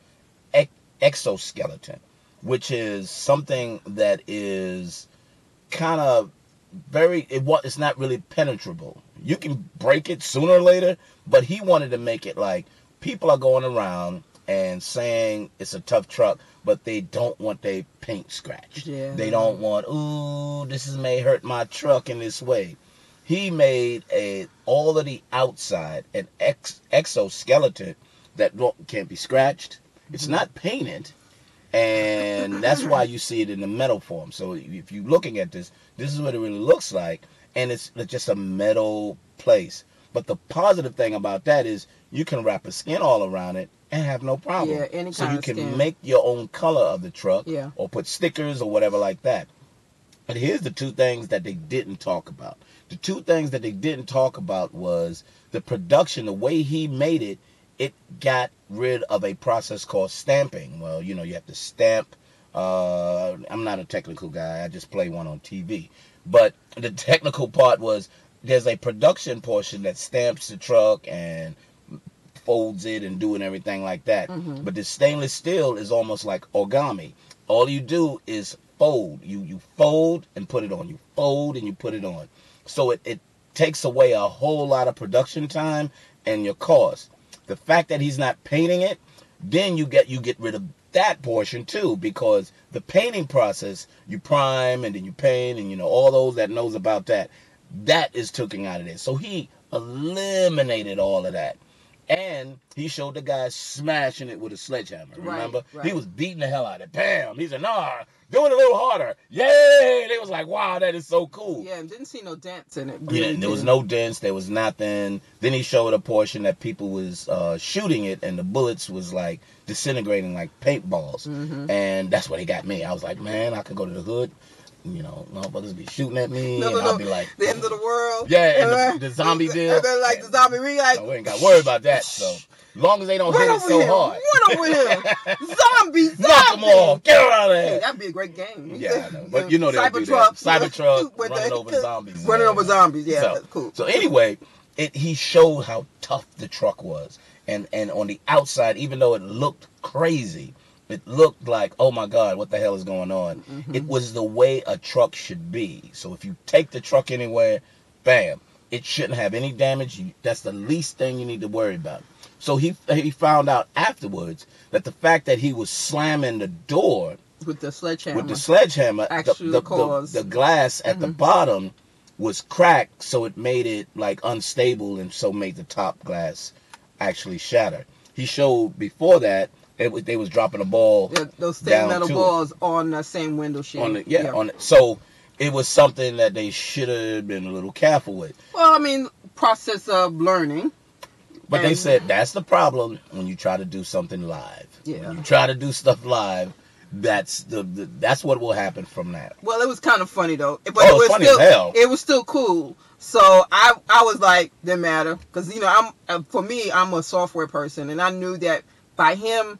exoskeleton, 1.00 2.00
which 2.42 2.70
is 2.70 3.10
something 3.10 3.80
that 3.86 4.22
is 4.26 5.08
kind 5.70 6.00
of 6.00 6.30
very 6.90 7.26
it 7.30 7.42
wa- 7.42 7.60
it's 7.64 7.78
not 7.78 7.98
really 7.98 8.18
penetrable. 8.18 9.02
You 9.22 9.36
can 9.36 9.68
break 9.78 10.10
it 10.10 10.22
sooner 10.22 10.52
or 10.52 10.60
later, 10.60 10.96
but 11.26 11.44
he 11.44 11.60
wanted 11.60 11.90
to 11.92 11.98
make 11.98 12.26
it 12.26 12.36
like 12.36 12.66
people 13.00 13.30
are 13.30 13.38
going 13.38 13.64
around 13.64 14.22
and 14.48 14.82
saying 14.82 15.50
it's 15.58 15.74
a 15.74 15.80
tough 15.80 16.06
truck, 16.08 16.38
but 16.64 16.84
they 16.84 17.00
don't 17.00 17.38
want 17.40 17.62
their 17.62 17.84
paint 18.00 18.30
scratched. 18.30 18.86
Yeah. 18.86 19.14
They 19.14 19.30
don't 19.30 19.58
want, 19.58 19.86
ooh, 19.88 20.66
this 20.68 20.86
is 20.86 20.96
may 20.96 21.20
hurt 21.20 21.42
my 21.42 21.64
truck 21.64 22.10
in 22.10 22.18
this 22.18 22.40
way. 22.40 22.76
He 23.24 23.50
made 23.50 24.04
a 24.12 24.46
all 24.66 24.98
of 24.98 25.04
the 25.04 25.20
outside 25.32 26.04
an 26.14 26.28
ex, 26.38 26.80
exoskeleton 26.92 27.96
that 28.36 28.52
can't 28.86 29.08
be 29.08 29.16
scratched. 29.16 29.80
It's 30.12 30.28
not 30.28 30.54
painted, 30.54 31.10
and 31.72 32.62
that's 32.62 32.84
why 32.84 33.02
you 33.04 33.18
see 33.18 33.42
it 33.42 33.50
in 33.50 33.60
the 33.60 33.66
metal 33.66 34.00
form. 34.00 34.32
So 34.32 34.52
if 34.54 34.92
you're 34.92 35.04
looking 35.04 35.38
at 35.38 35.50
this, 35.52 35.72
this 35.96 36.12
is 36.14 36.20
what 36.20 36.34
it 36.34 36.38
really 36.38 36.58
looks 36.58 36.92
like, 36.92 37.22
and 37.54 37.70
it's 37.72 37.90
just 38.06 38.28
a 38.28 38.36
metal 38.36 39.18
place. 39.38 39.84
But 40.12 40.26
the 40.26 40.36
positive 40.36 40.94
thing 40.94 41.14
about 41.14 41.44
that 41.44 41.66
is 41.66 41.86
you 42.10 42.24
can 42.24 42.42
wrap 42.44 42.66
a 42.66 42.72
skin 42.72 43.02
all 43.02 43.24
around 43.24 43.56
it 43.56 43.68
and 43.90 44.04
have 44.04 44.22
no 44.22 44.36
problem. 44.36 44.78
Yeah, 44.78 44.86
any 44.92 45.12
so 45.12 45.28
you 45.30 45.38
of 45.38 45.44
can 45.44 45.56
skin. 45.56 45.76
make 45.76 45.96
your 46.02 46.24
own 46.24 46.48
color 46.48 46.82
of 46.84 47.02
the 47.02 47.10
truck, 47.10 47.46
Yeah. 47.46 47.70
or 47.76 47.88
put 47.88 48.06
stickers 48.06 48.62
or 48.62 48.70
whatever 48.70 48.96
like 48.96 49.22
that. 49.22 49.48
But 50.26 50.36
here's 50.36 50.62
the 50.62 50.70
two 50.70 50.90
things 50.92 51.28
that 51.28 51.44
they 51.44 51.52
didn't 51.52 52.00
talk 52.00 52.28
about. 52.28 52.58
The 52.88 52.96
two 52.96 53.20
things 53.20 53.50
that 53.50 53.62
they 53.62 53.70
didn't 53.72 54.06
talk 54.06 54.38
about 54.38 54.72
was 54.74 55.22
the 55.50 55.60
production, 55.60 56.26
the 56.26 56.32
way 56.32 56.62
he 56.62 56.88
made 56.88 57.22
it, 57.22 57.38
it 57.78 57.94
got 58.20 58.50
rid 58.70 59.02
of 59.04 59.24
a 59.24 59.34
process 59.34 59.84
called 59.84 60.10
stamping. 60.10 60.80
Well, 60.80 61.02
you 61.02 61.14
know, 61.14 61.22
you 61.22 61.34
have 61.34 61.46
to 61.46 61.54
stamp. 61.54 62.14
Uh, 62.54 63.36
I'm 63.50 63.64
not 63.64 63.78
a 63.78 63.84
technical 63.84 64.28
guy, 64.30 64.64
I 64.64 64.68
just 64.68 64.90
play 64.90 65.08
one 65.10 65.26
on 65.26 65.40
TV. 65.40 65.90
But 66.24 66.54
the 66.76 66.90
technical 67.10 67.48
part 67.48 67.80
was 67.80 68.08
there's 68.42 68.66
a 68.66 68.76
production 68.76 69.40
portion 69.40 69.82
that 69.82 69.96
stamps 69.98 70.48
the 70.48 70.56
truck 70.56 71.06
and 71.08 71.54
folds 72.44 72.84
it 72.86 73.02
and 73.02 73.18
doing 73.18 73.42
everything 73.42 73.82
like 73.82 74.04
that. 74.06 74.28
Mhm. 74.30 74.64
But 74.64 74.74
the 74.74 74.84
stainless 74.84 75.32
steel 75.32 75.76
is 75.76 75.90
almost 75.90 76.24
like 76.24 76.50
origami. 76.52 77.12
All 77.48 77.68
you 77.68 77.80
do 77.80 78.20
is 78.26 78.56
fold. 78.78 79.20
You 79.22 79.40
you 79.40 79.60
fold 79.76 80.26
and 80.36 80.48
put 80.48 80.64
it 80.64 80.72
on. 80.72 80.88
You 80.88 80.98
fold 81.14 81.56
and 81.56 81.66
you 81.66 81.72
put 81.74 81.94
it 81.94 82.04
on. 82.04 82.28
So 82.64 82.90
it, 82.92 83.00
it 83.04 83.20
takes 83.54 83.84
away 83.84 84.12
a 84.12 84.20
whole 84.20 84.66
lot 84.68 84.88
of 84.88 84.94
production 84.94 85.48
time 85.48 85.90
and 86.24 86.44
your 86.44 86.54
cost. 86.54 87.10
The 87.46 87.56
fact 87.56 87.88
that 87.88 88.00
he's 88.00 88.18
not 88.18 88.42
painting 88.44 88.82
it, 88.82 88.98
then 89.40 89.76
you 89.76 89.86
get 89.86 90.08
you 90.08 90.20
get 90.20 90.38
rid 90.40 90.54
of 90.54 90.64
that 90.92 91.22
portion 91.22 91.64
too 91.64 91.96
because 91.96 92.52
the 92.72 92.80
painting 92.80 93.26
process 93.26 93.86
you 94.08 94.18
prime 94.18 94.84
and 94.84 94.94
then 94.94 95.04
you 95.04 95.12
paint 95.12 95.58
and 95.58 95.70
you 95.70 95.76
know 95.76 95.86
all 95.86 96.10
those 96.10 96.36
that 96.36 96.48
knows 96.50 96.74
about 96.74 97.06
that 97.06 97.30
that 97.84 98.16
is 98.16 98.30
taken 98.30 98.64
out 98.64 98.80
of 98.80 98.86
this 98.86 99.02
so 99.02 99.14
he 99.14 99.48
eliminated 99.72 100.98
all 100.98 101.26
of 101.26 101.32
that. 101.34 101.56
And 102.08 102.58
he 102.76 102.86
showed 102.86 103.14
the 103.14 103.22
guy 103.22 103.48
smashing 103.48 104.28
it 104.28 104.38
with 104.38 104.52
a 104.52 104.56
sledgehammer 104.56 105.14
Right, 105.18 105.34
remember? 105.34 105.62
Right. 105.72 105.86
he 105.86 105.92
was 105.92 106.06
beating 106.06 106.38
the 106.38 106.46
hell 106.46 106.64
out 106.64 106.80
of 106.80 106.82
it. 106.82 106.92
Bam! 106.92 107.36
He 107.36 107.48
said 107.48 107.62
nah 107.62 108.04
do 108.30 108.44
it 108.46 108.52
a 108.52 108.56
little 108.56 108.76
harder 108.76 109.14
yay 109.30 110.06
they 110.08 110.18
was 110.18 110.28
like 110.30 110.46
wow 110.46 110.78
that 110.78 110.94
is 110.94 111.06
so 111.06 111.26
cool 111.28 111.62
Yeah, 111.64 111.78
and 111.78 111.88
didn't 111.88 112.06
see 112.06 112.20
no 112.22 112.34
dents 112.36 112.76
in 112.76 112.90
it. 112.90 113.00
yeah, 113.10 113.32
there 113.36 113.50
was 113.50 113.62
no 113.64 113.82
dents. 113.82 114.18
There 114.20 114.34
was 114.34 114.50
nothing. 114.50 115.20
Then 115.40 115.52
he 115.52 115.62
showed 115.62 115.94
a 115.94 115.98
portion 115.98 116.42
that 116.44 116.58
people 116.60 116.90
was 116.90 117.28
uh, 117.28 117.56
shooting 117.58 118.04
it, 118.04 118.22
and 118.22 118.38
the 118.38 118.42
bullets 118.44 118.88
was 118.90 119.12
like 119.12 119.40
disintegrating 119.66 120.34
like 120.34 120.50
paintballs. 120.60 121.26
Mhm. 121.28 121.70
And 121.70 122.10
that's 122.10 122.28
what 122.30 122.38
he 122.40 122.46
got 122.46 122.64
me. 122.64 122.84
I 122.84 122.92
was 122.92 123.02
like, 123.02 123.20
man, 123.20 123.54
I 123.54 123.62
could 123.62 123.76
go 123.76 123.86
to 123.86 123.92
the 123.92 124.02
hood. 124.02 124.30
You 124.84 125.02
know, 125.02 125.26
motherfuckers 125.34 125.76
be 125.76 125.86
shooting 125.86 126.16
at 126.18 126.30
me, 126.30 126.60
No, 126.60 126.70
no, 126.70 126.78
and 126.78 126.86
I'll 126.86 126.92
no. 126.92 126.98
be 126.98 127.04
like, 127.04 127.28
The 127.38 127.48
end 127.48 127.64
of 127.64 127.70
the 127.70 127.76
world. 127.84 128.30
Yeah, 128.30 128.62
and 128.62 129.00
the- 129.00 129.08
the 129.08 129.14
zombie 129.14 129.48
deal. 129.48 129.74
And 129.84 130.00
like 130.00 130.22
the 130.22 130.30
zombie, 130.30 130.60
we 130.60 130.78
like. 130.78 131.00
"Oh, 131.00 131.08
we 131.08 131.16
ain't 131.16 131.24
got 131.26 131.38
to 131.38 131.44
worry 131.44 131.58
about 131.60 131.82
that. 131.82 132.04
So 132.04 132.36
long 132.76 133.00
as 133.02 133.06
they 133.08 133.18
don't 133.18 133.32
Run 133.32 133.48
hit 133.48 133.56
it 133.56 133.60
so 133.62 133.80
him. 133.80 133.88
hard, 133.88 134.18
Run 134.48 134.58
over 134.58 134.66
him. 134.66 135.36
Zombie, 135.46 136.06
zombie. 136.08 136.22
knock 136.28 136.54
them 136.54 136.64
all, 136.64 136.96
get 136.98 137.16
out 137.16 137.50
of 137.50 137.56
Hey, 137.56 137.70
there. 137.70 137.80
that'd 137.80 138.00
be 138.00 138.06
a 138.06 138.12
great 138.12 138.36
game. 138.36 138.72
Yeah, 138.76 139.08
I 139.08 139.14
know. 139.14 139.26
But 139.30 139.50
you 139.50 139.58
know 139.58 139.70
they'll 139.70 139.90
do 139.90 140.04
that. 140.06 140.34
Cybertruck. 140.34 141.16
With 141.16 141.30
running 141.30 141.52
over 141.52 141.80
zombies. 141.80 142.24
Running 142.26 142.46
over 142.46 142.64
zombies. 142.64 143.06
Yeah, 143.06 143.20
So- 143.22 143.34
that's 143.34 143.46
cool. 143.46 143.70
So 143.74 143.84
anyway, 143.84 144.38
it 144.76 144.94
he 144.96 145.14
showed 145.14 145.62
how 145.62 145.86
tough 146.00 146.26
the 146.36 146.48
truck 146.48 146.82
was, 146.82 147.18
and 147.46 147.66
and 147.72 147.90
on 147.90 148.06
the 148.08 148.20
outside, 148.28 148.76
even 148.76 148.98
though 148.98 149.14
it 149.14 149.22
looked 149.22 149.66
crazy, 149.82 150.54
it 150.88 151.06
looked 151.06 151.48
like 151.48 151.72
oh 151.78 151.90
my 151.90 152.06
god, 152.06 152.36
what 152.38 152.50
the 152.50 152.58
hell 152.58 152.74
is 152.74 152.84
going 152.84 153.10
on? 153.10 153.36
Mm-hmm. 153.40 153.74
It 153.74 153.84
was 153.84 154.12
the 154.12 154.22
way 154.22 154.62
a 154.66 154.76
truck 154.76 155.14
should 155.14 155.50
be. 155.50 155.90
So 155.92 156.12
if 156.14 156.24
you 156.24 156.36
take 156.46 156.70
the 156.70 156.80
truck 156.80 157.10
anywhere, 157.10 157.60
bam, 158.04 158.40
it 158.70 158.84
shouldn't 158.84 159.14
have 159.14 159.32
any 159.34 159.52
damage. 159.52 160.02
That's 160.22 160.42
the 160.42 160.52
least 160.52 160.98
thing 160.98 161.18
you 161.18 161.24
need 161.24 161.40
to 161.40 161.48
worry 161.48 161.76
about. 161.76 162.02
So 162.38 162.56
he 162.56 162.76
he 162.90 163.10
found 163.10 163.48
out 163.48 163.68
afterwards 163.76 164.46
that 164.70 164.84
the 164.84 164.92
fact 164.92 165.26
that 165.26 165.38
he 165.38 165.52
was 165.52 165.70
slamming 165.70 166.38
the 166.38 166.48
door 166.48 167.16
with 167.44 167.60
the 167.60 167.72
sledgehammer. 167.72 168.16
with 168.20 168.28
the 168.28 168.36
sledgehammer, 168.36 169.06
Actually 169.10 169.46
the, 169.50 169.60
the, 169.60 169.62
caused- 169.62 170.14
the 170.14 170.24
glass 170.24 170.82
at 170.84 171.00
the 171.00 171.08
Mhm. 171.08 171.16
bottom 171.16 171.70
was 172.18 172.40
cracked, 172.42 173.02
so 173.02 173.24
it 173.26 173.36
made 173.36 173.66
it 173.66 173.88
like 173.94 174.20
unstable, 174.24 174.98
and 174.98 175.12
so 175.12 175.32
made 175.32 175.56
the 175.56 175.64
top 175.64 176.02
glass 176.04 176.52
actually 176.98 177.36
shatter. 177.38 177.84
He 178.14 178.24
showed 178.24 178.78
before 178.78 179.20
that 179.20 179.50
it 179.78 179.92
was, 179.92 180.04
they 180.04 180.16
was 180.16 180.30
dropping 180.30 180.62
a 180.62 180.64
ball 180.64 181.10
Yeah, 181.14 181.24
those 181.38 181.58
thin 181.58 181.88
metal 181.88 182.08
to 182.08 182.12
it. 182.14 182.16
balls 182.16 182.52
on 182.62 182.90
the 182.90 183.02
same 183.02 183.36
window 183.36 183.60
shade. 183.62 183.80
on 183.82 183.92
the 183.94 184.04
yeah, 184.06 184.32
on 184.32 184.48
it. 184.50 184.60
So 184.62 184.98
it 185.38 185.52
was 185.52 185.68
something 185.68 186.16
that 186.16 186.32
they 186.32 186.50
should 186.50 186.88
have 186.88 187.26
been 187.28 187.46
a 187.46 187.52
little 187.52 187.72
careful 187.72 188.14
with. 188.14 188.32
Well, 188.54 188.74
I 188.74 188.78
mean, 188.78 189.08
process 189.34 189.86
of 189.88 190.14
learning. 190.14 190.72
But 191.48 191.62
they 191.62 191.74
said 191.74 192.08
that's 192.08 192.32
the 192.32 192.42
problem 192.42 192.98
when 193.10 193.26
you 193.26 193.36
try 193.36 193.56
to 193.56 193.64
do 193.64 193.84
something 193.84 194.26
live. 194.26 194.66
Yeah. 194.84 195.08
When 195.08 195.18
you 195.18 195.22
try 195.22 195.46
to 195.46 195.54
do 195.54 195.70
stuff 195.72 196.04
live, 196.04 196.52
that's 196.92 197.42
the, 197.44 197.62
the 197.62 197.86
that's 197.98 198.24
what 198.24 198.40
will 198.40 198.52
happen 198.52 198.84
from 198.84 199.12
that. 199.12 199.36
Well, 199.42 199.60
it 199.60 199.68
was 199.68 199.80
kind 199.80 200.02
of 200.02 200.10
funny 200.10 200.36
though. 200.36 200.60
But 200.64 200.74
Oh, 200.78 200.88
it 200.88 200.94
was 200.98 201.08
funny 201.08 201.24
still, 201.26 201.40
as 201.40 201.48
hell. 201.50 201.72
It 201.74 201.88
was 201.88 202.00
still 202.00 202.24
cool. 202.24 202.76
So 202.98 203.20
I 203.20 203.72
I 203.88 204.02
was 204.04 204.18
like, 204.20 204.52
didn't 204.64 204.80
matter, 204.80 205.16
because 205.16 205.54
you 205.54 205.60
know 205.60 205.72
I'm 205.76 205.92
uh, 206.08 206.22
for 206.28 206.42
me 206.42 206.70
I'm 206.72 206.92
a 206.94 207.02
software 207.02 207.46
person, 207.46 207.90
and 207.90 208.00
I 208.00 208.10
knew 208.10 208.36
that 208.38 208.62
by 208.96 209.14
him 209.14 209.58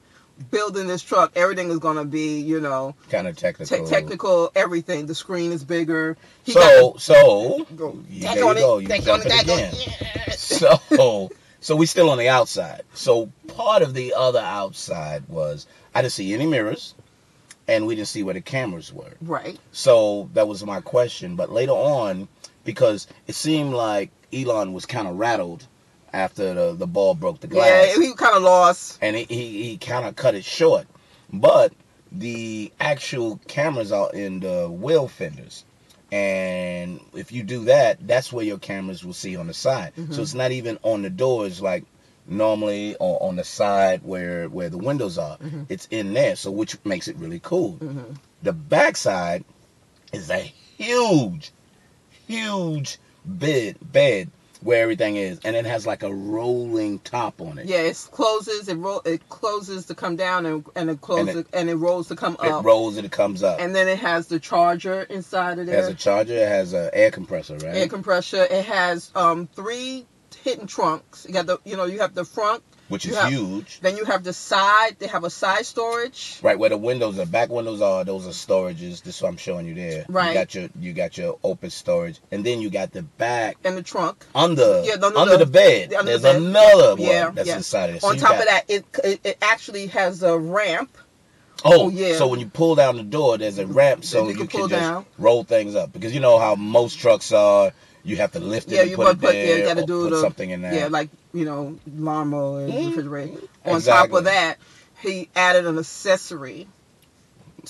building 0.50 0.86
this 0.86 1.02
truck, 1.02 1.32
everything 1.36 1.68
is 1.70 1.78
gonna 1.78 2.04
be 2.04 2.40
you 2.40 2.60
know 2.60 2.94
Kind 3.10 3.26
of 3.28 3.36
technical. 3.36 3.84
te- 3.84 3.90
technical, 3.90 4.50
everything. 4.54 5.06
The 5.06 5.14
screen 5.14 5.52
is 5.52 5.62
bigger. 5.64 6.16
He 6.44 6.52
So 6.52 6.94
so 6.98 7.58
got 7.58 7.76
go, 7.76 7.98
you- 8.08 8.22
there 8.22 8.36
you 8.38 8.48
on 8.48 8.54
go. 8.56 8.78
it, 8.78 8.82
You 8.82 8.88
deck 8.88 9.00
on 9.00 9.04
jumping 9.22 9.32
it, 9.32 9.48
on 9.50 9.58
again. 9.58 9.74
so 10.36 11.30
so 11.60 11.76
we 11.76 11.86
still 11.86 12.10
on 12.10 12.18
the 12.18 12.28
outside. 12.28 12.82
So 12.94 13.30
part 13.48 13.82
of 13.82 13.94
the 13.94 14.14
other 14.16 14.40
outside 14.40 15.24
was 15.28 15.66
I 15.94 16.02
didn't 16.02 16.12
see 16.12 16.32
any 16.34 16.46
mirrors, 16.46 16.94
and 17.68 17.86
we 17.86 17.94
didn't 17.96 18.08
see 18.08 18.22
where 18.22 18.34
the 18.34 18.40
cameras 18.40 18.92
were. 18.92 19.12
Right. 19.20 19.58
So 19.72 20.30
that 20.34 20.46
was 20.48 20.64
my 20.64 20.80
question. 20.80 21.36
But 21.36 21.50
later 21.50 21.72
on, 21.72 22.28
because 22.64 23.06
it 23.26 23.34
seemed 23.34 23.72
like 23.74 24.10
Elon 24.32 24.72
was 24.72 24.86
kind 24.86 25.08
of 25.08 25.16
rattled 25.16 25.66
after 26.12 26.54
the, 26.54 26.72
the 26.74 26.86
ball 26.86 27.14
broke 27.14 27.40
the 27.40 27.46
glass, 27.46 27.96
Yeah, 27.96 28.02
he 28.02 28.14
kind 28.14 28.36
of 28.36 28.42
lost. 28.42 28.98
and 29.02 29.14
he, 29.16 29.24
he, 29.24 29.62
he 29.70 29.76
kind 29.78 30.06
of 30.06 30.16
cut 30.16 30.34
it 30.34 30.44
short. 30.44 30.86
But 31.32 31.72
the 32.12 32.72
actual 32.80 33.40
cameras 33.48 33.92
are 33.92 34.10
in 34.12 34.40
the 34.40 34.68
wheel 34.70 35.08
fenders. 35.08 35.64
And 36.12 37.00
if 37.14 37.32
you 37.32 37.42
do 37.42 37.64
that, 37.64 38.06
that's 38.06 38.32
where 38.32 38.44
your 38.44 38.58
cameras 38.58 39.04
will 39.04 39.12
see 39.12 39.36
on 39.36 39.48
the 39.48 39.54
side. 39.54 39.92
Mhm. 39.96 40.14
So 40.14 40.22
it's 40.22 40.34
not 40.34 40.52
even 40.52 40.78
on 40.82 41.02
the 41.02 41.10
doors 41.10 41.60
like 41.60 41.84
normally 42.28 42.96
or 42.96 43.22
on 43.22 43.36
the 43.36 43.44
side 43.44 44.02
where 44.04 44.48
where 44.48 44.68
the 44.68 44.78
windows 44.78 45.18
are. 45.18 45.36
Mhm. 45.38 45.66
It's 45.68 45.86
in 45.90 46.14
there, 46.14 46.36
so 46.36 46.50
which 46.50 46.76
makes 46.84 47.08
it 47.08 47.16
really 47.16 47.40
cool. 47.40 47.72
hmm 47.72 48.14
The 48.42 48.52
backside 48.52 49.44
is 50.12 50.30
a 50.30 50.52
huge, 50.78 51.50
huge 52.26 52.98
bed 53.24 53.76
bed 53.80 54.30
where 54.66 54.82
everything 54.82 55.14
is, 55.14 55.38
and 55.44 55.54
it 55.54 55.64
has 55.64 55.86
like 55.86 56.02
a 56.02 56.12
rolling 56.12 56.98
top 56.98 57.40
on 57.40 57.56
it. 57.58 57.66
Yeah, 57.66 57.78
it 57.78 58.08
closes. 58.10 58.68
It 58.68 58.74
roll. 58.74 59.00
It 59.04 59.28
closes 59.28 59.86
to 59.86 59.94
come 59.94 60.16
down, 60.16 60.44
and 60.44 60.66
and 60.74 60.90
it 60.90 61.00
closes 61.00 61.36
it- 61.36 61.46
and 61.52 61.70
it 61.70 61.76
rolls 61.76 62.08
to 62.08 62.16
come 62.16 62.36
up. 62.40 62.44
It 62.62 62.66
rolls 62.66 62.96
and 62.96 63.06
it 63.06 63.12
comes 63.12 63.42
up. 63.44 63.60
and 63.60 63.74
then 63.74 63.86
it 63.88 63.98
has 64.00 64.26
the 64.26 64.40
charger 64.40 65.02
inside 65.02 65.60
of 65.60 65.68
it 65.68 65.72
has 65.72 65.88
a 65.88 65.94
charger. 65.94 66.34
It 66.34 66.48
has 66.48 66.72
an 66.72 66.90
air 66.92 67.10
compressor, 67.12 67.54
right? 67.58 67.76
air 67.76 67.88
compressor. 67.88 68.42
It 68.44 68.64
has 68.66 69.10
um 69.14 69.48
three 69.54 70.04
hidden 70.42 70.66
trunks. 70.66 71.24
You 71.26 71.32
got 71.32 71.46
the 71.46 71.58
you 71.64 71.76
know 71.76 71.84
you 71.84 72.00
have 72.00 72.14
the 72.14 72.24
front, 72.24 72.62
which 72.88 73.04
you 73.04 73.12
is 73.12 73.18
have- 73.18 73.30
huge. 73.32 73.80
then 73.80 73.96
you 73.96 74.04
have 74.04 74.22
the 74.24 74.32
side. 74.32 74.96
They 74.98 75.06
have 75.08 75.24
a 75.24 75.30
side 75.30 75.66
storage. 75.66 76.38
Right 76.42 76.58
where 76.58 76.70
the 76.70 76.76
windows, 76.76 77.16
the 77.16 77.26
back 77.26 77.50
windows 77.50 77.80
are, 77.80 78.04
those 78.04 78.26
are 78.26 78.30
storages. 78.30 79.02
This 79.02 79.16
is 79.16 79.22
what 79.22 79.28
I'm 79.30 79.36
showing 79.36 79.66
you 79.66 79.74
there. 79.74 80.04
Right. 80.08 80.28
You 80.28 80.34
got 80.34 80.54
your 80.54 80.68
you 80.80 80.92
got 80.92 81.18
your 81.18 81.38
open 81.42 81.70
storage, 81.70 82.18
and 82.30 82.44
then 82.44 82.60
you 82.60 82.70
got 82.70 82.92
the 82.92 83.02
back 83.02 83.56
And 83.64 83.76
the 83.76 83.82
trunk. 83.82 84.24
under 84.34 84.82
Yeah, 84.84 84.94
under 84.94 85.18
under 85.18 85.36
the- 85.38 85.44
the, 85.44 85.50
bed. 85.50 85.92
under 85.94 86.10
There's 86.18 86.22
the 86.22 86.28
bed. 86.32 86.42
another 86.42 86.90
one 86.96 87.00
Yeah, 87.02 87.30
that's 87.30 87.48
yeah. 87.48 87.56
inside 87.56 87.90
of 87.90 87.96
it. 87.96 88.02
So 88.02 88.08
On 88.08 88.16
top 88.16 88.30
got- 88.32 88.40
of 88.40 88.46
that, 88.46 88.64
it, 88.68 88.84
it 89.04 89.20
it 89.24 89.38
actually 89.42 89.86
has 89.88 90.22
a 90.22 90.38
ramp. 90.38 90.96
Oh, 91.64 91.86
Oh, 91.86 91.88
yeah. 91.88 92.16
So 92.16 92.26
when 92.28 92.38
you 92.38 92.46
pull 92.46 92.74
down 92.74 92.96
the 92.98 93.02
door, 93.02 93.38
there's 93.38 93.58
a 93.58 93.66
ramp 93.66 94.04
so 94.04 94.24
you 94.24 94.32
you, 94.32 94.36
can 94.36 94.46
can, 94.46 94.60
just 94.68 94.72
down. 94.82 95.06
roll 95.18 95.42
things 95.42 95.74
up. 95.74 95.90
Because 95.92 96.12
you 96.14 96.20
know 96.20 96.38
how 96.38 96.54
most 96.54 96.98
trucks 96.98 97.32
are, 97.32 97.72
you 98.06 98.16
have 98.16 98.32
to 98.32 98.40
lift 98.40 98.68
it 98.70 98.74
Yeah, 98.76 98.80
and 98.82 98.90
you 98.90 98.96
put 98.96 99.08
it 99.08 99.20
put 99.20 99.32
there, 99.32 99.46
yeah, 99.46 99.56
you 99.56 99.64
gotta 99.64 99.82
or 99.82 99.86
do 99.86 100.02
put 100.04 100.10
the 100.10 100.20
something 100.20 100.50
in 100.50 100.62
there. 100.62 100.74
yeah, 100.74 100.86
like 100.88 101.10
you 101.34 101.44
know 101.44 101.78
lawnmower, 101.96 102.68
Mhm. 102.68 102.88
refrigerator. 102.88 103.40
On 103.64 103.80
top 103.82 104.12
of 104.12 104.24
that, 104.24 104.56
he 105.02 105.28
added 105.36 105.66
an 105.66 105.78
accessory, 105.78 106.68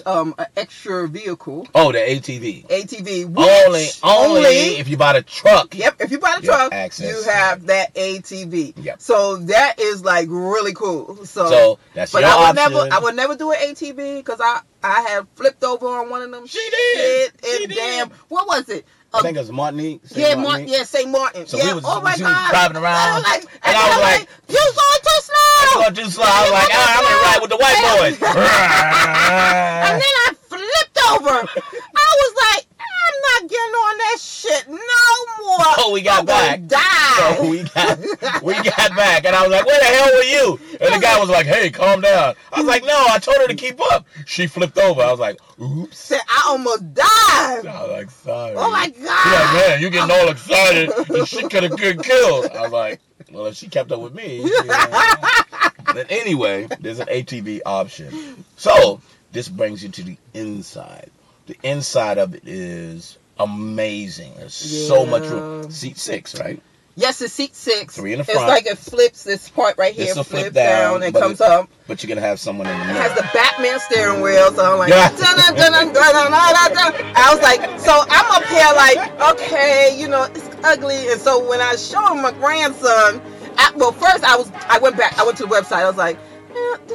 um, 0.05 0.35
an 0.38 0.47
extra 0.57 1.09
vehicle, 1.09 1.66
oh, 1.75 1.90
the 1.90 1.99
ATV. 1.99 2.66
ATV. 2.69 3.25
Only, 3.25 3.87
only 4.02 4.47
if 4.78 4.88
you 4.88 4.97
buy 4.99 5.14
the 5.14 5.23
truck. 5.23 5.75
Yep, 5.75 5.97
if 6.02 6.11
you 6.11 6.19
buy 6.19 6.37
the 6.40 6.47
truck, 6.47 6.73
you 6.99 7.23
to 7.25 7.31
have 7.31 7.66
that 7.66 7.95
ATV. 7.95 8.75
Yep. 8.76 9.00
So 9.00 9.37
that 9.37 9.81
is 9.81 10.05
like 10.05 10.28
really 10.31 10.75
cool. 10.75 11.25
So, 11.25 11.49
So 11.49 11.78
that's 11.95 12.12
but 12.12 12.21
your 12.21 12.31
I 12.31 12.37
would 12.50 12.59
option. 12.59 12.73
never, 12.75 12.88
I 12.93 12.99
would 12.99 13.16
never 13.16 13.37
do 13.37 13.50
an 13.52 13.59
ATV 13.59 14.19
because 14.19 14.40
I, 14.43 14.61
I 14.83 15.00
had 15.00 15.26
flipped 15.35 15.64
over 15.64 15.87
on 15.88 16.11
one 16.11 16.21
of 16.23 16.31
them. 16.31 16.47
She 16.47 16.59
did. 16.71 17.33
Shit, 17.43 17.61
She 17.62 17.66
did. 17.69 17.75
damn, 17.76 18.11
what 18.28 18.47
was 18.47 18.69
it? 18.69 18.85
I 19.16 19.18
A- 19.18 19.23
think 19.23 19.37
it 19.37 19.40
was 19.40 19.52
Martinique. 19.52 20.00
Saint 20.04 20.20
yeah, 20.20 20.35
Mar- 20.35 20.44
Martinique. 20.44 20.75
yeah, 20.76 20.82
St. 20.85 21.08
Martin. 21.11 21.46
So 21.46 21.56
yeah. 21.56 21.66
we 21.68 21.75
was- 21.75 21.85
oh 21.87 22.00
my 22.00 22.14
she 22.14 22.23
was 22.23 22.32
god, 22.32 22.50
driving 22.50 22.76
around, 22.76 23.14
was 23.16 23.25
like, 23.25 23.42
and 23.64 23.76
I 23.76 23.85
was 23.88 24.00
like, 24.04 24.28
you 24.49 24.61
going 24.61 25.02
too 25.02 25.20
slow. 25.25 25.80
going 25.82 25.94
too 25.94 26.11
slow. 26.11 26.25
I 26.28 26.42
was 26.44 26.52
like, 26.52 26.68
ah, 26.73 26.94
I'm 26.96 27.04
gonna 27.04 27.23
ride 27.26 27.40
with 27.40 27.50
the 27.50 27.56
white 27.56 27.80
boys. 27.96 28.16
and 28.26 29.96
then 30.00 30.14
I 30.26 30.28
flipped 30.49 30.99
over. 31.11 31.37
I 31.96 32.08
was 32.23 32.32
like, 32.46 32.62
I'm 32.78 33.16
not 33.25 33.35
getting 33.46 33.56
on 33.56 33.98
that 33.98 34.18
shit 34.20 34.68
no 34.68 34.76
more. 34.76 35.56
Oh, 35.78 35.90
we 35.92 36.02
got 36.02 36.20
I'm 36.20 36.26
back. 36.26 36.66
Die. 36.66 37.36
So 37.36 37.50
we 37.50 37.62
got 37.62 38.42
we 38.42 38.54
got 38.54 38.96
back, 38.96 39.24
and 39.24 39.34
I 39.34 39.42
was 39.42 39.50
like, 39.50 39.66
"Where 39.66 39.78
the 39.78 39.84
hell 39.86 40.10
were 40.14 40.22
you?" 40.22 40.60
And 40.80 40.94
the 40.94 41.00
guy 41.00 41.18
was 41.18 41.28
like, 41.28 41.46
"Hey, 41.46 41.70
calm 41.70 42.00
down." 42.00 42.34
I 42.52 42.58
was 42.58 42.66
like, 42.66 42.84
"No, 42.84 43.06
I 43.10 43.18
told 43.18 43.38
her 43.38 43.46
to 43.48 43.54
keep 43.54 43.80
up." 43.92 44.06
She 44.26 44.46
flipped 44.46 44.78
over. 44.78 45.00
I 45.02 45.10
was 45.10 45.20
like, 45.20 45.38
"Oops." 45.60 45.96
Said 45.96 46.20
I 46.28 46.44
almost 46.48 46.94
died. 46.94 47.66
I 47.66 47.82
was 47.82 47.90
like, 47.90 48.10
"Sorry." 48.10 48.54
Oh 48.56 48.70
my 48.70 48.86
She's 48.86 49.04
like, 49.04 49.52
"Man, 49.54 49.80
you 49.80 49.90
getting 49.90 50.10
all 50.10 50.28
excited? 50.28 50.90
and 51.10 51.26
she 51.28 51.48
could 51.48 51.62
have 51.62 51.76
get 51.76 52.02
killed." 52.02 52.46
I 52.52 52.62
was 52.62 52.72
like, 52.72 53.00
"Well, 53.32 53.46
if 53.46 53.56
she 53.56 53.68
kept 53.68 53.92
up 53.92 54.00
with 54.00 54.14
me." 54.14 54.48
yeah." 54.64 55.20
But 55.86 56.10
anyway, 56.10 56.66
there's 56.80 56.98
an 56.98 57.06
ATV 57.06 57.60
option. 57.64 58.44
So 58.56 59.00
this 59.32 59.48
brings 59.48 59.82
you 59.82 59.88
to 59.90 60.02
the 60.02 60.18
inside. 60.34 61.10
The 61.46 61.56
inside 61.62 62.18
of 62.18 62.34
it 62.34 62.42
is 62.46 63.16
amazing. 63.38 64.35
There's 64.37 64.55
so 64.55 65.07
much 65.07 65.25
room. 65.25 65.71
Seat 65.71 65.99
six, 65.99 66.38
right? 66.38 66.61
Yes, 66.99 67.21
it's 67.21 67.35
seat 67.35 67.55
six. 67.55 67.95
Three 67.95 68.14
in 68.14 68.19
the 68.21 68.25
front. 68.25 68.40
It's 68.40 68.49
like 68.49 68.66
it 68.66 68.78
flips 68.78 69.23
this 69.23 69.50
part 69.50 69.76
right 69.76 69.93
here, 69.95 70.14
flips 70.14 70.31
flip 70.31 70.52
down, 70.55 71.00
down, 71.00 71.02
and 71.02 71.14
comes 71.14 71.43
it- 71.43 71.47
up. 71.47 71.69
But 71.87 72.02
you're 72.02 72.09
gonna 72.09 72.26
have 72.26 72.40
someone 72.40 72.66
in 72.66 72.73
the 72.73 72.85
middle. 72.87 72.97
It 73.02 73.09
has 73.11 73.14
the 73.16 73.28
Batman 73.35 73.78
steering 73.81 74.23
wheel, 74.23 74.50
so 74.52 74.73
I'm 74.73 74.78
like, 74.78 74.90
dun, 75.19 75.37
dun, 75.37 75.55
dun, 75.55 75.73
dun, 75.73 75.93
dun, 75.93 75.93
dun, 75.93 76.31
dun, 76.33 76.73
dun. 76.73 77.12
I 77.14 77.35
was 77.35 77.43
like, 77.43 77.78
so 77.78 77.93
I'm 78.09 78.33
up 78.33 78.45
here 78.45 78.73
like, 78.75 79.33
okay, 79.35 79.95
you 80.00 80.09
know, 80.09 80.23
it's 80.25 80.49
ugly. 80.64 81.09
And 81.11 81.21
so 81.21 81.47
when 81.47 81.61
I 81.61 81.76
showed 81.76 82.14
my 82.14 82.33
grandson, 82.33 83.21
I, 83.59 83.73
well, 83.76 83.93
first 83.93 84.25
I 84.25 84.37
was, 84.37 84.50
I 84.69 84.78
went 84.78 84.97
back, 84.97 85.19
I 85.19 85.25
went 85.25 85.37
to 85.38 85.45
the 85.45 85.50
website. 85.55 85.76
I 85.85 85.87
was 85.87 85.97
like, 85.99 86.16
yeah, 86.16 86.25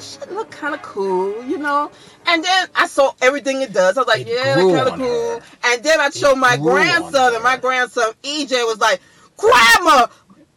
this 0.02 0.18
shit 0.20 0.32
look 0.32 0.50
kind 0.52 0.74
of 0.74 0.82
cool, 0.82 1.44
you 1.44 1.58
know. 1.58 1.92
And 2.26 2.44
then 2.44 2.68
I 2.76 2.88
saw 2.88 3.14
everything 3.22 3.62
it 3.62 3.74
does. 3.74 3.98
I 3.98 4.02
was 4.02 4.08
like, 4.08 4.22
It 4.22 4.28
yeah, 4.28 4.56
kind 4.56 4.90
of 4.90 4.96
cool. 4.96 5.40
her. 5.40 5.42
And 5.66 5.84
then 5.84 6.00
I 6.00 6.10
showed 6.10 6.36
my 6.36 6.58
grew 6.58 6.72
on 6.72 6.76
grandson, 6.76 7.36
and 7.36 7.44
my 7.44 7.58
grandson 7.58 8.12
EJ 8.24 8.52
was 8.66 8.80
like, 8.80 9.00
Grandma, 9.38 10.08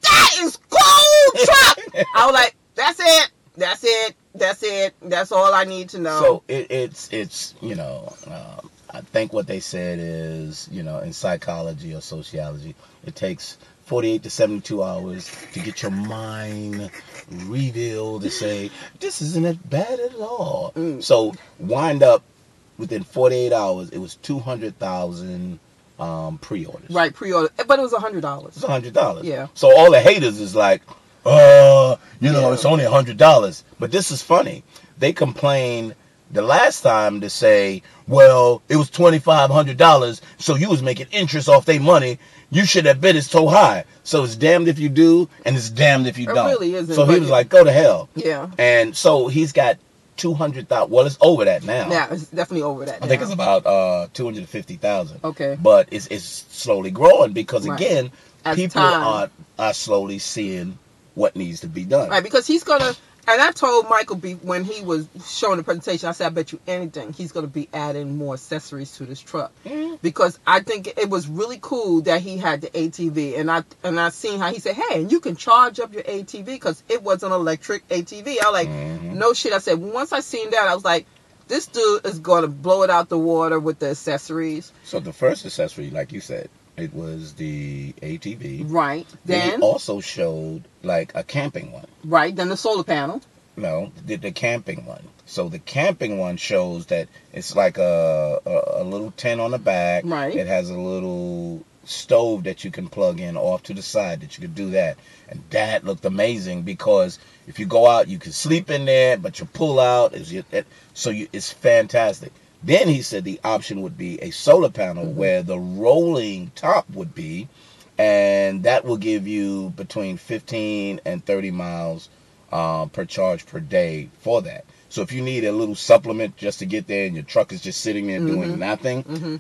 that 0.02 0.30
is 0.40 0.56
cool 0.56 1.44
truck. 1.44 2.06
I 2.14 2.26
was 2.26 2.34
like, 2.34 2.54
that's 2.74 3.00
it, 3.00 3.30
that's 3.56 3.84
it, 3.84 4.16
that's 4.34 4.62
it, 4.62 4.94
that's 5.02 5.32
all 5.32 5.54
I 5.54 5.64
need 5.64 5.90
to 5.90 5.98
know. 5.98 6.20
So 6.20 6.42
it, 6.48 6.70
it's 6.70 7.12
it's 7.12 7.54
you 7.60 7.74
know 7.74 8.14
um, 8.26 8.70
I 8.90 9.00
think 9.00 9.32
what 9.32 9.46
they 9.46 9.60
said 9.60 9.98
is 10.00 10.68
you 10.70 10.82
know 10.82 10.98
in 11.00 11.12
psychology 11.12 11.94
or 11.94 12.00
sociology 12.00 12.74
it 13.06 13.14
takes 13.14 13.56
48 13.86 14.22
to 14.22 14.30
72 14.30 14.82
hours 14.82 15.30
to 15.52 15.60
get 15.60 15.82
your 15.82 15.90
mind 15.90 16.90
revealed 17.30 18.22
to 18.22 18.30
say 18.30 18.70
this 19.00 19.20
isn't 19.22 19.44
as 19.44 19.56
bad 19.56 20.00
at 20.00 20.14
all. 20.16 20.72
Mm. 20.74 21.02
So 21.02 21.34
wind 21.58 22.02
up 22.02 22.22
within 22.78 23.04
48 23.04 23.52
hours 23.52 23.90
it 23.90 23.98
was 23.98 24.16
200,000 24.16 25.58
um, 25.98 26.38
pre-orders. 26.38 26.90
Right, 26.90 27.14
pre-order, 27.14 27.50
but 27.66 27.78
it 27.78 27.82
was 27.82 27.92
a 27.92 28.00
hundred 28.00 28.22
dollars. 28.22 28.56
It's 28.56 28.64
a 28.64 28.68
hundred 28.68 28.94
dollars. 28.94 29.24
Yeah. 29.24 29.46
So 29.54 29.76
all 29.76 29.90
the 29.92 30.00
haters 30.00 30.40
is 30.40 30.54
like, 30.54 30.82
uh, 31.24 31.96
you 32.20 32.32
know, 32.32 32.48
Yeah. 32.48 32.54
it's 32.54 32.64
only 32.64 32.84
a 32.84 32.90
hundred 32.90 33.16
dollars. 33.16 33.62
But 33.78 33.92
this 33.92 34.10
is 34.10 34.20
funny. 34.22 34.64
They 34.98 35.12
complained 35.12 35.94
the 36.30 36.42
last 36.42 36.80
time 36.82 37.20
to 37.20 37.30
say, 37.30 37.82
well, 38.08 38.62
it 38.68 38.76
was 38.76 38.90
twenty 38.90 39.18
five 39.18 39.50
hundred 39.50 39.76
dollars, 39.76 40.20
so 40.38 40.56
you 40.56 40.68
was 40.68 40.82
making 40.82 41.06
interest 41.12 41.48
off 41.48 41.64
their 41.64 41.80
money. 41.80 42.18
You 42.50 42.64
should 42.64 42.86
have 42.86 43.00
bid 43.00 43.16
it 43.16 43.22
so 43.22 43.48
high. 43.48 43.84
So 44.04 44.24
it's 44.24 44.36
damned 44.36 44.68
if 44.68 44.78
you 44.78 44.88
do, 44.88 45.28
and 45.44 45.56
it's 45.56 45.70
damned 45.70 46.06
if 46.06 46.18
you 46.18 46.30
It 46.30 46.34
don't. 46.34 46.46
really 46.46 46.74
isn't, 46.74 46.94
So 46.94 47.04
he 47.06 47.18
was 47.18 47.30
like, 47.30 47.48
go 47.48 47.64
to 47.64 47.72
hell. 47.72 48.08
Yeah, 48.14 48.50
And 48.58 48.94
so 48.96 49.28
he's 49.28 49.52
got 49.52 49.78
two 50.16 50.34
hundred 50.34 50.68
thousand. 50.68 50.92
Well, 50.92 51.06
it's 51.06 51.18
over 51.20 51.44
that 51.46 51.64
now. 51.64 51.88
Yeah, 51.90 52.12
it's 52.12 52.26
definitely 52.26 52.62
over 52.62 52.84
that. 52.84 53.00
Now. 53.00 53.06
I 53.06 53.08
think 53.08 53.22
it's 53.22 53.32
about 53.32 53.66
uh 53.66 54.08
two 54.12 54.24
hundred 54.24 54.48
fifty 54.48 54.76
thousand. 54.76 55.20
Okay. 55.24 55.56
But 55.60 55.88
it's 55.90 56.06
it's 56.08 56.24
slowly 56.24 56.90
growing 56.90 57.32
because 57.32 57.66
Right. 57.66 57.80
again, 57.80 58.10
people 58.54 58.80
time- 58.82 59.02
are 59.02 59.30
are 59.58 59.74
slowly 59.74 60.18
seeing 60.18 60.78
what 61.14 61.34
needs 61.36 61.60
to 61.60 61.68
be 61.68 61.84
done. 61.84 62.08
Right, 62.10 62.22
because 62.24 62.46
he's 62.46 62.64
gonna. 62.64 62.92
And 63.26 63.40
I 63.40 63.52
told 63.52 63.88
Michael 63.88 64.16
B 64.16 64.32
when 64.34 64.64
he 64.64 64.82
was 64.82 65.08
showing 65.26 65.56
the 65.56 65.62
presentation, 65.62 66.08
I 66.08 66.12
said, 66.12 66.26
I 66.26 66.30
bet 66.30 66.52
you 66.52 66.60
anything 66.66 67.12
he's 67.14 67.32
gonna 67.32 67.46
be 67.46 67.68
adding 67.72 68.18
more 68.18 68.34
accessories 68.34 68.92
to 68.98 69.06
this 69.06 69.18
truck 69.20 69.50
Mhm. 69.64 69.98
because 70.02 70.38
I 70.46 70.60
think 70.60 70.88
it 70.98 71.08
was 71.08 71.26
really 71.26 71.58
cool 71.60 72.02
that 72.02 72.20
he 72.20 72.36
had 72.36 72.60
the 72.60 72.68
ATV, 72.76 73.36
and 73.36 73.50
I 73.50 73.64
and 73.82 73.98
I 73.98 74.10
seen 74.10 74.40
how 74.40 74.52
he 74.52 74.60
said, 74.60 74.74
hey, 74.74 75.00
and 75.00 75.10
you 75.10 75.20
can 75.20 75.36
charge 75.36 75.80
up 75.80 75.94
your 75.94 76.02
ATV 76.02 76.44
because 76.44 76.82
it 76.88 77.02
was 77.02 77.22
an 77.22 77.32
electric 77.32 77.88
ATV. 77.88 78.38
I 78.42 78.44
was 78.50 78.52
like, 78.52 78.68
Mhm. 78.68 79.14
no 79.14 79.32
shit. 79.32 79.52
I 79.54 79.58
said 79.58 79.78
once 79.80 80.12
I 80.12 80.20
seen 80.20 80.50
that, 80.50 80.68
I 80.68 80.74
was 80.74 80.84
like, 80.84 81.06
this 81.48 81.66
dude 81.66 82.04
is 82.06 82.18
gonna 82.18 82.48
blow 82.48 82.82
it 82.82 82.90
out 82.90 83.08
the 83.08 83.18
water 83.18 83.58
with 83.58 83.78
the 83.78 83.90
accessories, 83.90 84.70
So 84.84 85.00
the 85.00 85.12
first 85.12 85.44
accessory, 85.46 85.90
like 85.90 86.12
you 86.12 86.20
said, 86.20 86.48
it 86.76 86.92
was 86.94 87.34
the 87.34 87.92
ATV. 88.02 88.64
right? 88.70 89.06
Then 89.24 89.60
he 89.60 89.62
also 89.66 90.00
showed 90.00 90.64
like 90.82 91.12
a 91.14 91.22
camping 91.22 91.72
one. 91.72 91.86
right, 92.04 92.34
then 92.34 92.48
the 92.48 92.56
solar 92.56 92.84
panel, 92.84 93.20
No, 93.56 93.92
the, 94.04 94.16
the 94.16 94.32
camping 94.32 94.84
one. 94.86 95.04
So 95.26 95.48
the 95.48 95.58
camping 95.58 96.18
one 96.18 96.36
shows 96.36 96.86
that 96.86 97.08
it's 97.32 97.54
like 97.56 97.78
a, 97.78 98.40
a 98.44 98.82
a 98.82 98.84
little 98.84 99.10
tent 99.12 99.40
on 99.40 99.52
the 99.52 99.58
back. 99.58 100.04
Right. 100.04 100.34
It 100.34 100.46
has 100.46 100.68
a 100.70 100.78
little 100.78 101.64
stove 101.84 102.44
that 102.44 102.64
you 102.64 102.70
can 102.70 102.88
plug 102.88 103.20
in 103.20 103.36
off 103.36 103.62
to 103.64 103.74
the 103.74 103.82
side 103.82 104.20
that 104.20 104.36
you 104.36 104.42
could 104.42 104.54
do 104.54 104.70
that. 104.70 104.96
And 105.28 105.42
that 105.50 105.84
looked 105.84 106.04
amazing 106.04 106.62
because 106.62 107.18
if 107.46 107.58
you 107.58 107.66
go 107.66 107.86
out, 107.86 108.08
you 108.08 108.18
can 108.18 108.32
sleep 108.32 108.70
in 108.70 108.84
there, 108.86 109.16
but 109.16 109.38
you 109.40 109.46
pull 109.46 109.78
out. 109.80 110.14
Is 110.14 110.32
it, 110.32 110.66
so 110.92 111.10
you, 111.10 111.28
it's 111.32 111.50
fantastic. 111.52 112.32
Then 112.64 112.88
he 112.88 113.02
said 113.02 113.24
the 113.24 113.40
option 113.44 113.82
would 113.82 113.98
be 113.98 114.20
a 114.22 114.30
solar 114.30 114.70
panel 114.70 115.04
Mm-hmm. 115.04 115.16
where 115.18 115.42
the 115.42 115.58
rolling 115.58 116.50
top 116.54 116.88
would 116.94 117.14
be, 117.14 117.48
and 117.98 118.62
that 118.64 118.84
will 118.84 118.96
give 118.96 119.28
you 119.28 119.70
between 119.76 120.16
15 120.16 121.00
and 121.04 121.24
30 121.24 121.50
miles 121.50 122.08
uh, 122.50 122.86
per 122.86 123.04
charge 123.04 123.46
per 123.46 123.60
day 123.60 124.08
for 124.20 124.40
that. 124.42 124.64
So 124.88 125.02
if 125.02 125.12
you 125.12 125.20
need 125.22 125.44
a 125.44 125.52
little 125.52 125.74
supplement 125.74 126.36
just 126.36 126.60
to 126.60 126.66
get 126.66 126.86
there 126.86 127.06
and 127.06 127.14
your 127.14 127.24
truck 127.24 127.52
is 127.52 127.60
just 127.60 127.80
sitting 127.80 128.06
there 128.06 128.20
doing 128.20 128.52
Mhm. 128.54 128.58
nothing, 128.58 129.02
hmm 129.02 129.36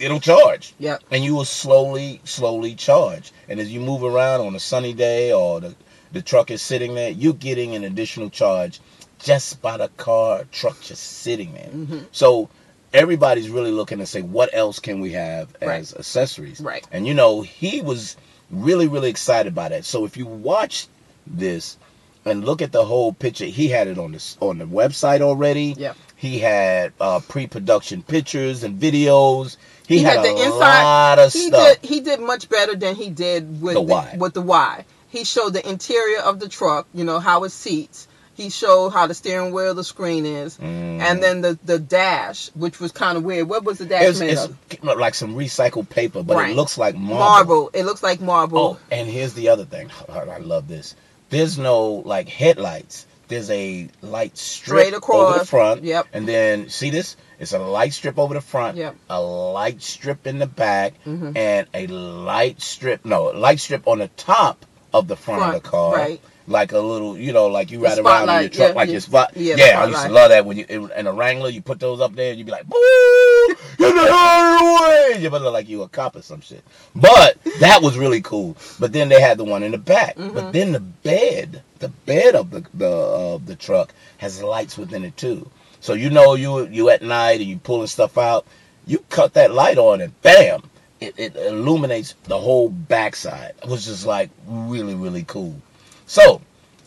it'll 0.00 0.20
charge. 0.20 0.74
Yeah. 0.78 0.98
And 1.10 1.24
you 1.24 1.34
will 1.34 1.44
slowly, 1.44 2.20
slowly 2.24 2.74
charge. 2.74 3.32
And 3.48 3.60
as 3.60 3.72
you 3.72 3.80
move 3.80 4.02
around 4.02 4.40
on 4.40 4.54
a 4.56 4.60
sunny 4.60 4.92
day 4.92 5.32
or 5.32 5.60
the, 5.60 5.74
the 6.12 6.22
truck 6.22 6.50
is 6.50 6.60
sitting 6.60 6.94
there, 6.94 7.10
you're 7.10 7.34
getting 7.34 7.74
an 7.76 7.84
additional 7.84 8.28
charge 8.30 8.80
just 9.22 9.62
by 9.62 9.76
the 9.76 9.88
car 9.96 10.44
truck 10.52 10.80
just 10.80 11.02
sitting 11.02 11.52
there. 11.54 11.68
hmm 11.70 11.98
So 12.12 12.48
everybody's 12.92 13.48
really 13.50 13.70
looking 13.70 13.98
to 13.98 14.06
say, 14.06 14.22
what 14.22 14.50
else 14.52 14.78
can 14.78 15.00
we 15.00 15.12
have 15.12 15.48
as 15.60 15.68
Right. 15.68 15.98
accessories? 15.98 16.60
Right. 16.60 16.86
And 16.92 17.06
you 17.06 17.14
know, 17.14 17.42
he 17.42 17.80
was 17.80 18.16
really, 18.50 18.88
really 18.88 19.10
excited 19.10 19.54
by 19.54 19.68
that. 19.70 19.84
So 19.84 20.04
if 20.04 20.16
you 20.16 20.26
watch 20.26 20.86
this 21.26 21.76
and 22.24 22.44
look 22.44 22.62
at 22.62 22.72
the 22.72 22.84
whole 22.84 23.12
picture, 23.12 23.44
he 23.46 23.68
had 23.68 23.88
it 23.88 23.98
on 23.98 24.12
the 24.12 24.36
on 24.40 24.58
the 24.58 24.64
website 24.66 25.20
already. 25.22 25.74
Yep. 25.76 25.96
He 26.16 26.38
had 26.38 26.92
uh, 27.00 27.18
pre-production 27.28 28.02
pictures 28.02 28.62
and 28.62 28.78
videos. 28.80 29.56
He, 29.88 29.98
He 29.98 30.04
had, 30.04 30.18
had 30.18 30.26
a 30.26 30.34
the 30.34 30.44
inside- 30.44 30.82
lot 30.82 31.18
of 31.18 31.32
he 31.32 31.48
stuff. 31.48 31.80
did 31.80 31.88
he 31.90 32.00
did 32.00 32.20
much 32.20 32.48
better 32.48 32.76
than 32.76 32.94
he 32.94 33.10
did 33.10 33.60
with 33.60 33.74
The 33.74 33.80
Y. 33.80 34.16
with 34.18 34.34
the 34.34 34.42
Y. 34.42 34.84
He 35.08 35.24
showed 35.24 35.52
the 35.52 35.68
interior 35.68 36.20
of 36.20 36.38
the 36.40 36.48
truck, 36.48 36.86
you 36.94 37.04
know 37.04 37.18
how 37.18 37.42
it 37.44 37.50
seats. 37.50 38.06
He 38.34 38.48
showed 38.50 38.90
how 38.90 39.06
the 39.06 39.14
steering 39.14 39.52
wheel, 39.52 39.74
the 39.74 39.84
screen 39.84 40.24
is, 40.24 40.56
Mm. 40.56 41.00
and 41.00 41.22
then 41.22 41.40
the 41.42 41.58
the 41.64 41.78
dash, 41.78 42.48
which 42.54 42.80
was 42.80 42.90
kind 42.92 43.16
of 43.18 43.24
weird. 43.24 43.48
What 43.48 43.64
was 43.64 43.78
the 43.78 43.84
dash 43.86 44.04
it's, 44.04 44.20
made 44.20 44.30
it's 44.30 44.44
of? 44.44 44.56
like 44.82 45.14
some 45.14 45.34
recycled 45.34 45.88
paper, 45.90 46.22
but 46.22 46.36
Right. 46.36 46.50
it 46.50 46.56
looks 46.56 46.78
like 46.78 46.94
marble. 46.96 47.18
Marble. 47.18 47.70
It 47.74 47.84
looks 47.84 48.02
like 48.02 48.20
marble. 48.20 48.58
Oh, 48.58 48.78
and 48.90 49.08
here's 49.08 49.34
the 49.34 49.48
other 49.50 49.64
thing. 49.66 49.90
I 50.08 50.38
love 50.38 50.66
this. 50.68 50.94
There's 51.30 51.58
no 51.58 52.02
like 52.06 52.28
headlights. 52.28 53.06
There's 53.28 53.50
a 53.50 53.88
light 54.02 54.36
strip 54.36 54.66
Straight 54.80 54.94
across. 54.94 55.30
over 55.30 55.38
the 55.38 55.46
front. 55.46 55.84
Yep. 55.84 56.06
And 56.12 56.26
then 56.28 56.68
see 56.68 56.90
this? 56.90 57.16
It's 57.38 57.52
a 57.52 57.58
light 57.58 57.92
strip 57.94 58.18
over 58.18 58.34
the 58.34 58.40
front. 58.42 58.76
Yep. 58.76 58.94
A 59.08 59.20
light 59.20 59.82
strip 59.82 60.26
in 60.26 60.38
the 60.38 60.46
back, 60.46 60.94
Mhm. 61.06 61.36
and 61.36 61.66
a 61.74 61.86
light 61.86 62.60
strip. 62.60 63.04
No, 63.04 63.24
light 63.24 63.58
strip 63.60 63.88
on 63.88 63.98
the 63.98 64.08
top 64.08 64.64
of 64.92 65.08
the 65.08 65.16
front, 65.16 65.40
Front, 65.40 65.56
of 65.56 65.62
the 65.62 65.68
car. 65.68 65.94
right. 65.96 66.20
Like 66.46 66.72
a 66.72 66.78
little, 66.78 67.16
you 67.16 67.32
know, 67.32 67.46
like 67.46 67.70
you 67.70 67.78
The 67.78 67.84
ride 67.84 67.98
around 67.98 68.28
in 68.28 68.40
your 68.42 68.50
truck 68.50 68.68
yeah, 68.70 68.74
like 68.74 68.88
yeah. 68.88 68.92
your 68.92 69.00
spot. 69.00 69.32
Yeah, 69.36 69.54
Yeah, 69.56 69.80
I 69.80 69.86
used 69.86 70.02
to 70.02 70.12
love 70.12 70.30
that 70.30 70.44
when 70.44 70.56
you 70.56 70.66
in, 70.68 70.90
in 70.90 71.06
a 71.06 71.12
Wrangler, 71.12 71.48
you 71.48 71.62
put 71.62 71.78
those 71.78 72.00
up 72.00 72.14
there 72.14 72.30
and 72.30 72.38
you'd 72.38 72.46
be 72.46 72.52
like, 72.52 72.66
"Boo! 72.66 72.76
Get 73.78 73.94
the 73.94 74.00
hell 74.00 74.12
out 74.12 74.58
the 74.58 75.14
way!" 75.14 75.22
You 75.22 75.30
better 75.30 75.44
look 75.44 75.52
like 75.52 75.68
you 75.68 75.82
a 75.82 75.88
cop 75.88 76.16
or 76.16 76.22
some 76.22 76.40
shit. 76.40 76.64
But 76.94 77.38
that 77.60 77.82
was 77.82 77.96
really 77.96 78.22
cool. 78.22 78.56
But 78.80 78.92
then 78.92 79.08
they 79.08 79.20
had 79.20 79.38
the 79.38 79.44
one 79.44 79.62
in 79.62 79.72
the 79.72 79.78
back. 79.78 80.16
Mm-hmm. 80.16 80.34
But 80.34 80.52
then 80.52 80.72
the 80.72 80.80
bed, 80.80 81.62
the 81.78 81.88
bed 81.88 82.34
of 82.34 82.50
the 82.50 82.64
the 82.74 82.90
uh, 82.90 83.38
the 83.44 83.56
truck 83.56 83.92
has 84.18 84.42
lights 84.42 84.76
within 84.76 85.04
it 85.04 85.16
too. 85.16 85.50
So 85.80 85.94
you 85.94 86.10
know 86.10 86.34
you 86.34 86.66
you 86.68 86.90
at 86.90 87.02
night 87.02 87.40
and 87.40 87.48
you 87.48 87.58
pulling 87.58 87.88
stuff 87.88 88.16
out, 88.18 88.46
you 88.86 88.98
cut 89.10 89.34
that 89.34 89.52
light 89.52 89.78
on 89.78 90.00
and 90.00 90.20
bam, 90.22 90.62
it, 91.00 91.14
it 91.18 91.36
illuminates 91.36 92.14
the 92.24 92.38
whole 92.38 92.68
backside. 92.68 93.54
It 93.62 93.68
was 93.68 93.86
just 93.86 94.06
like 94.06 94.30
really 94.46 94.94
really 94.94 95.24
cool. 95.24 95.60
So 96.06 96.40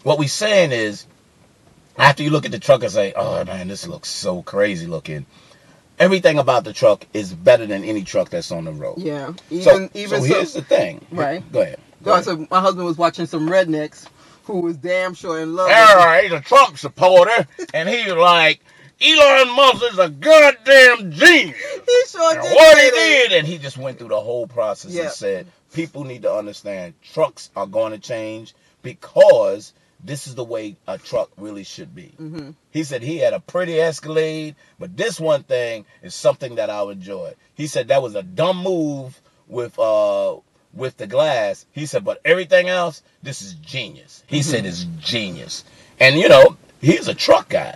what 0.03 0.19
we 0.19 0.27
saying 0.27 0.71
is, 0.71 1.05
after 1.97 2.23
you 2.23 2.29
look 2.29 2.45
at 2.45 2.51
the 2.51 2.59
truck 2.59 2.83
and 2.83 2.91
say, 2.91 3.13
"Oh 3.15 3.43
man, 3.45 3.67
this 3.67 3.87
looks 3.87 4.09
so 4.09 4.41
crazy 4.43 4.85
looking," 4.87 5.25
everything 5.99 6.37
about 6.39 6.63
the 6.63 6.73
truck 6.73 7.05
is 7.13 7.33
better 7.33 7.65
than 7.65 7.83
any 7.83 8.03
truck 8.03 8.29
that's 8.29 8.51
on 8.51 8.65
the 8.65 8.71
road. 8.71 8.97
yeah. 8.97 9.33
Even 9.49 9.63
So, 9.63 9.89
even 9.93 10.21
so 10.21 10.27
so. 10.27 10.33
here's 10.35 10.53
the 10.53 10.61
thing. 10.61 11.05
Right. 11.11 11.49
Go 11.51 11.61
ahead. 11.61 11.79
Go 12.03 12.11
so 12.11 12.31
ahead. 12.31 12.39
said 12.41 12.51
my 12.51 12.59
husband 12.59 12.85
was 12.85 12.97
watching 12.97 13.25
some 13.25 13.47
rednecks 13.49 14.07
who 14.43 14.59
was 14.59 14.77
damn 14.77 15.13
sure 15.13 15.39
in 15.39 15.55
love. 15.55 15.71
All 15.73 16.21
he's 16.21 16.31
a 16.31 16.41
Trump 16.41 16.77
supporter, 16.77 17.47
and 17.73 17.89
he's 17.89 18.11
like, 18.13 18.59
Elon 19.01 19.55
Musk 19.55 19.83
is 19.91 19.97
a 19.99 20.09
goddamn 20.09 21.11
genius. 21.11 21.57
He 21.85 22.01
sure 22.09 22.33
And 22.33 22.41
did. 22.43 22.55
what 22.55 22.77
he 22.77 22.89
did, 22.91 23.31
and 23.31 23.47
he 23.47 23.57
just 23.57 23.77
went 23.77 23.97
through 23.97 24.09
the 24.09 24.19
whole 24.21 24.45
process 24.47 24.91
Yeah. 24.93 25.03
and 25.03 25.11
said, 25.11 25.47
people 25.73 26.03
need 26.03 26.21
to 26.23 26.31
understand 26.33 26.93
trucks 27.01 27.49
are 27.55 27.65
going 27.65 27.91
to 27.93 27.97
change 27.99 28.53
because 28.85 29.73
this 30.03 30.27
is 30.27 30.35
the 30.35 30.43
way 30.43 30.77
a 30.87 30.97
truck 30.97 31.29
really 31.37 31.63
should 31.63 31.93
be. 31.95 32.13
Mhm. 32.21 32.53
He 32.71 32.83
said 32.83 33.01
he 33.01 33.17
had 33.17 33.33
a 33.33 33.39
pretty 33.39 33.81
Escalade, 33.81 34.55
but 34.79 34.95
this 34.95 35.19
one 35.19 35.43
thing 35.43 35.85
is 36.03 36.13
something 36.13 36.55
that 36.55 36.69
I'll 36.69 36.91
enjoy. 36.91 37.33
He 37.55 37.67
said 37.67 37.87
that 37.87 38.03
was 38.03 38.15
a 38.15 38.23
dumb 38.23 38.61
move 38.63 39.19
with 39.47 39.77
uh 39.79 40.35
with 40.73 40.97
the 40.97 41.07
glass. 41.07 41.65
He 41.71 41.85
said, 41.85 42.03
but 42.03 42.19
everything 42.25 42.67
else, 42.69 43.01
this 43.23 43.41
is 43.41 43.53
genius. 43.53 44.23
He 44.27 44.41
said 44.43 44.65
it's 44.65 44.85
genius. 44.99 45.63
And 45.99 46.17
you 46.17 46.29
know, 46.29 46.57
he's 46.81 47.07
a 47.07 47.15
truck 47.15 47.49
guy. 47.49 47.75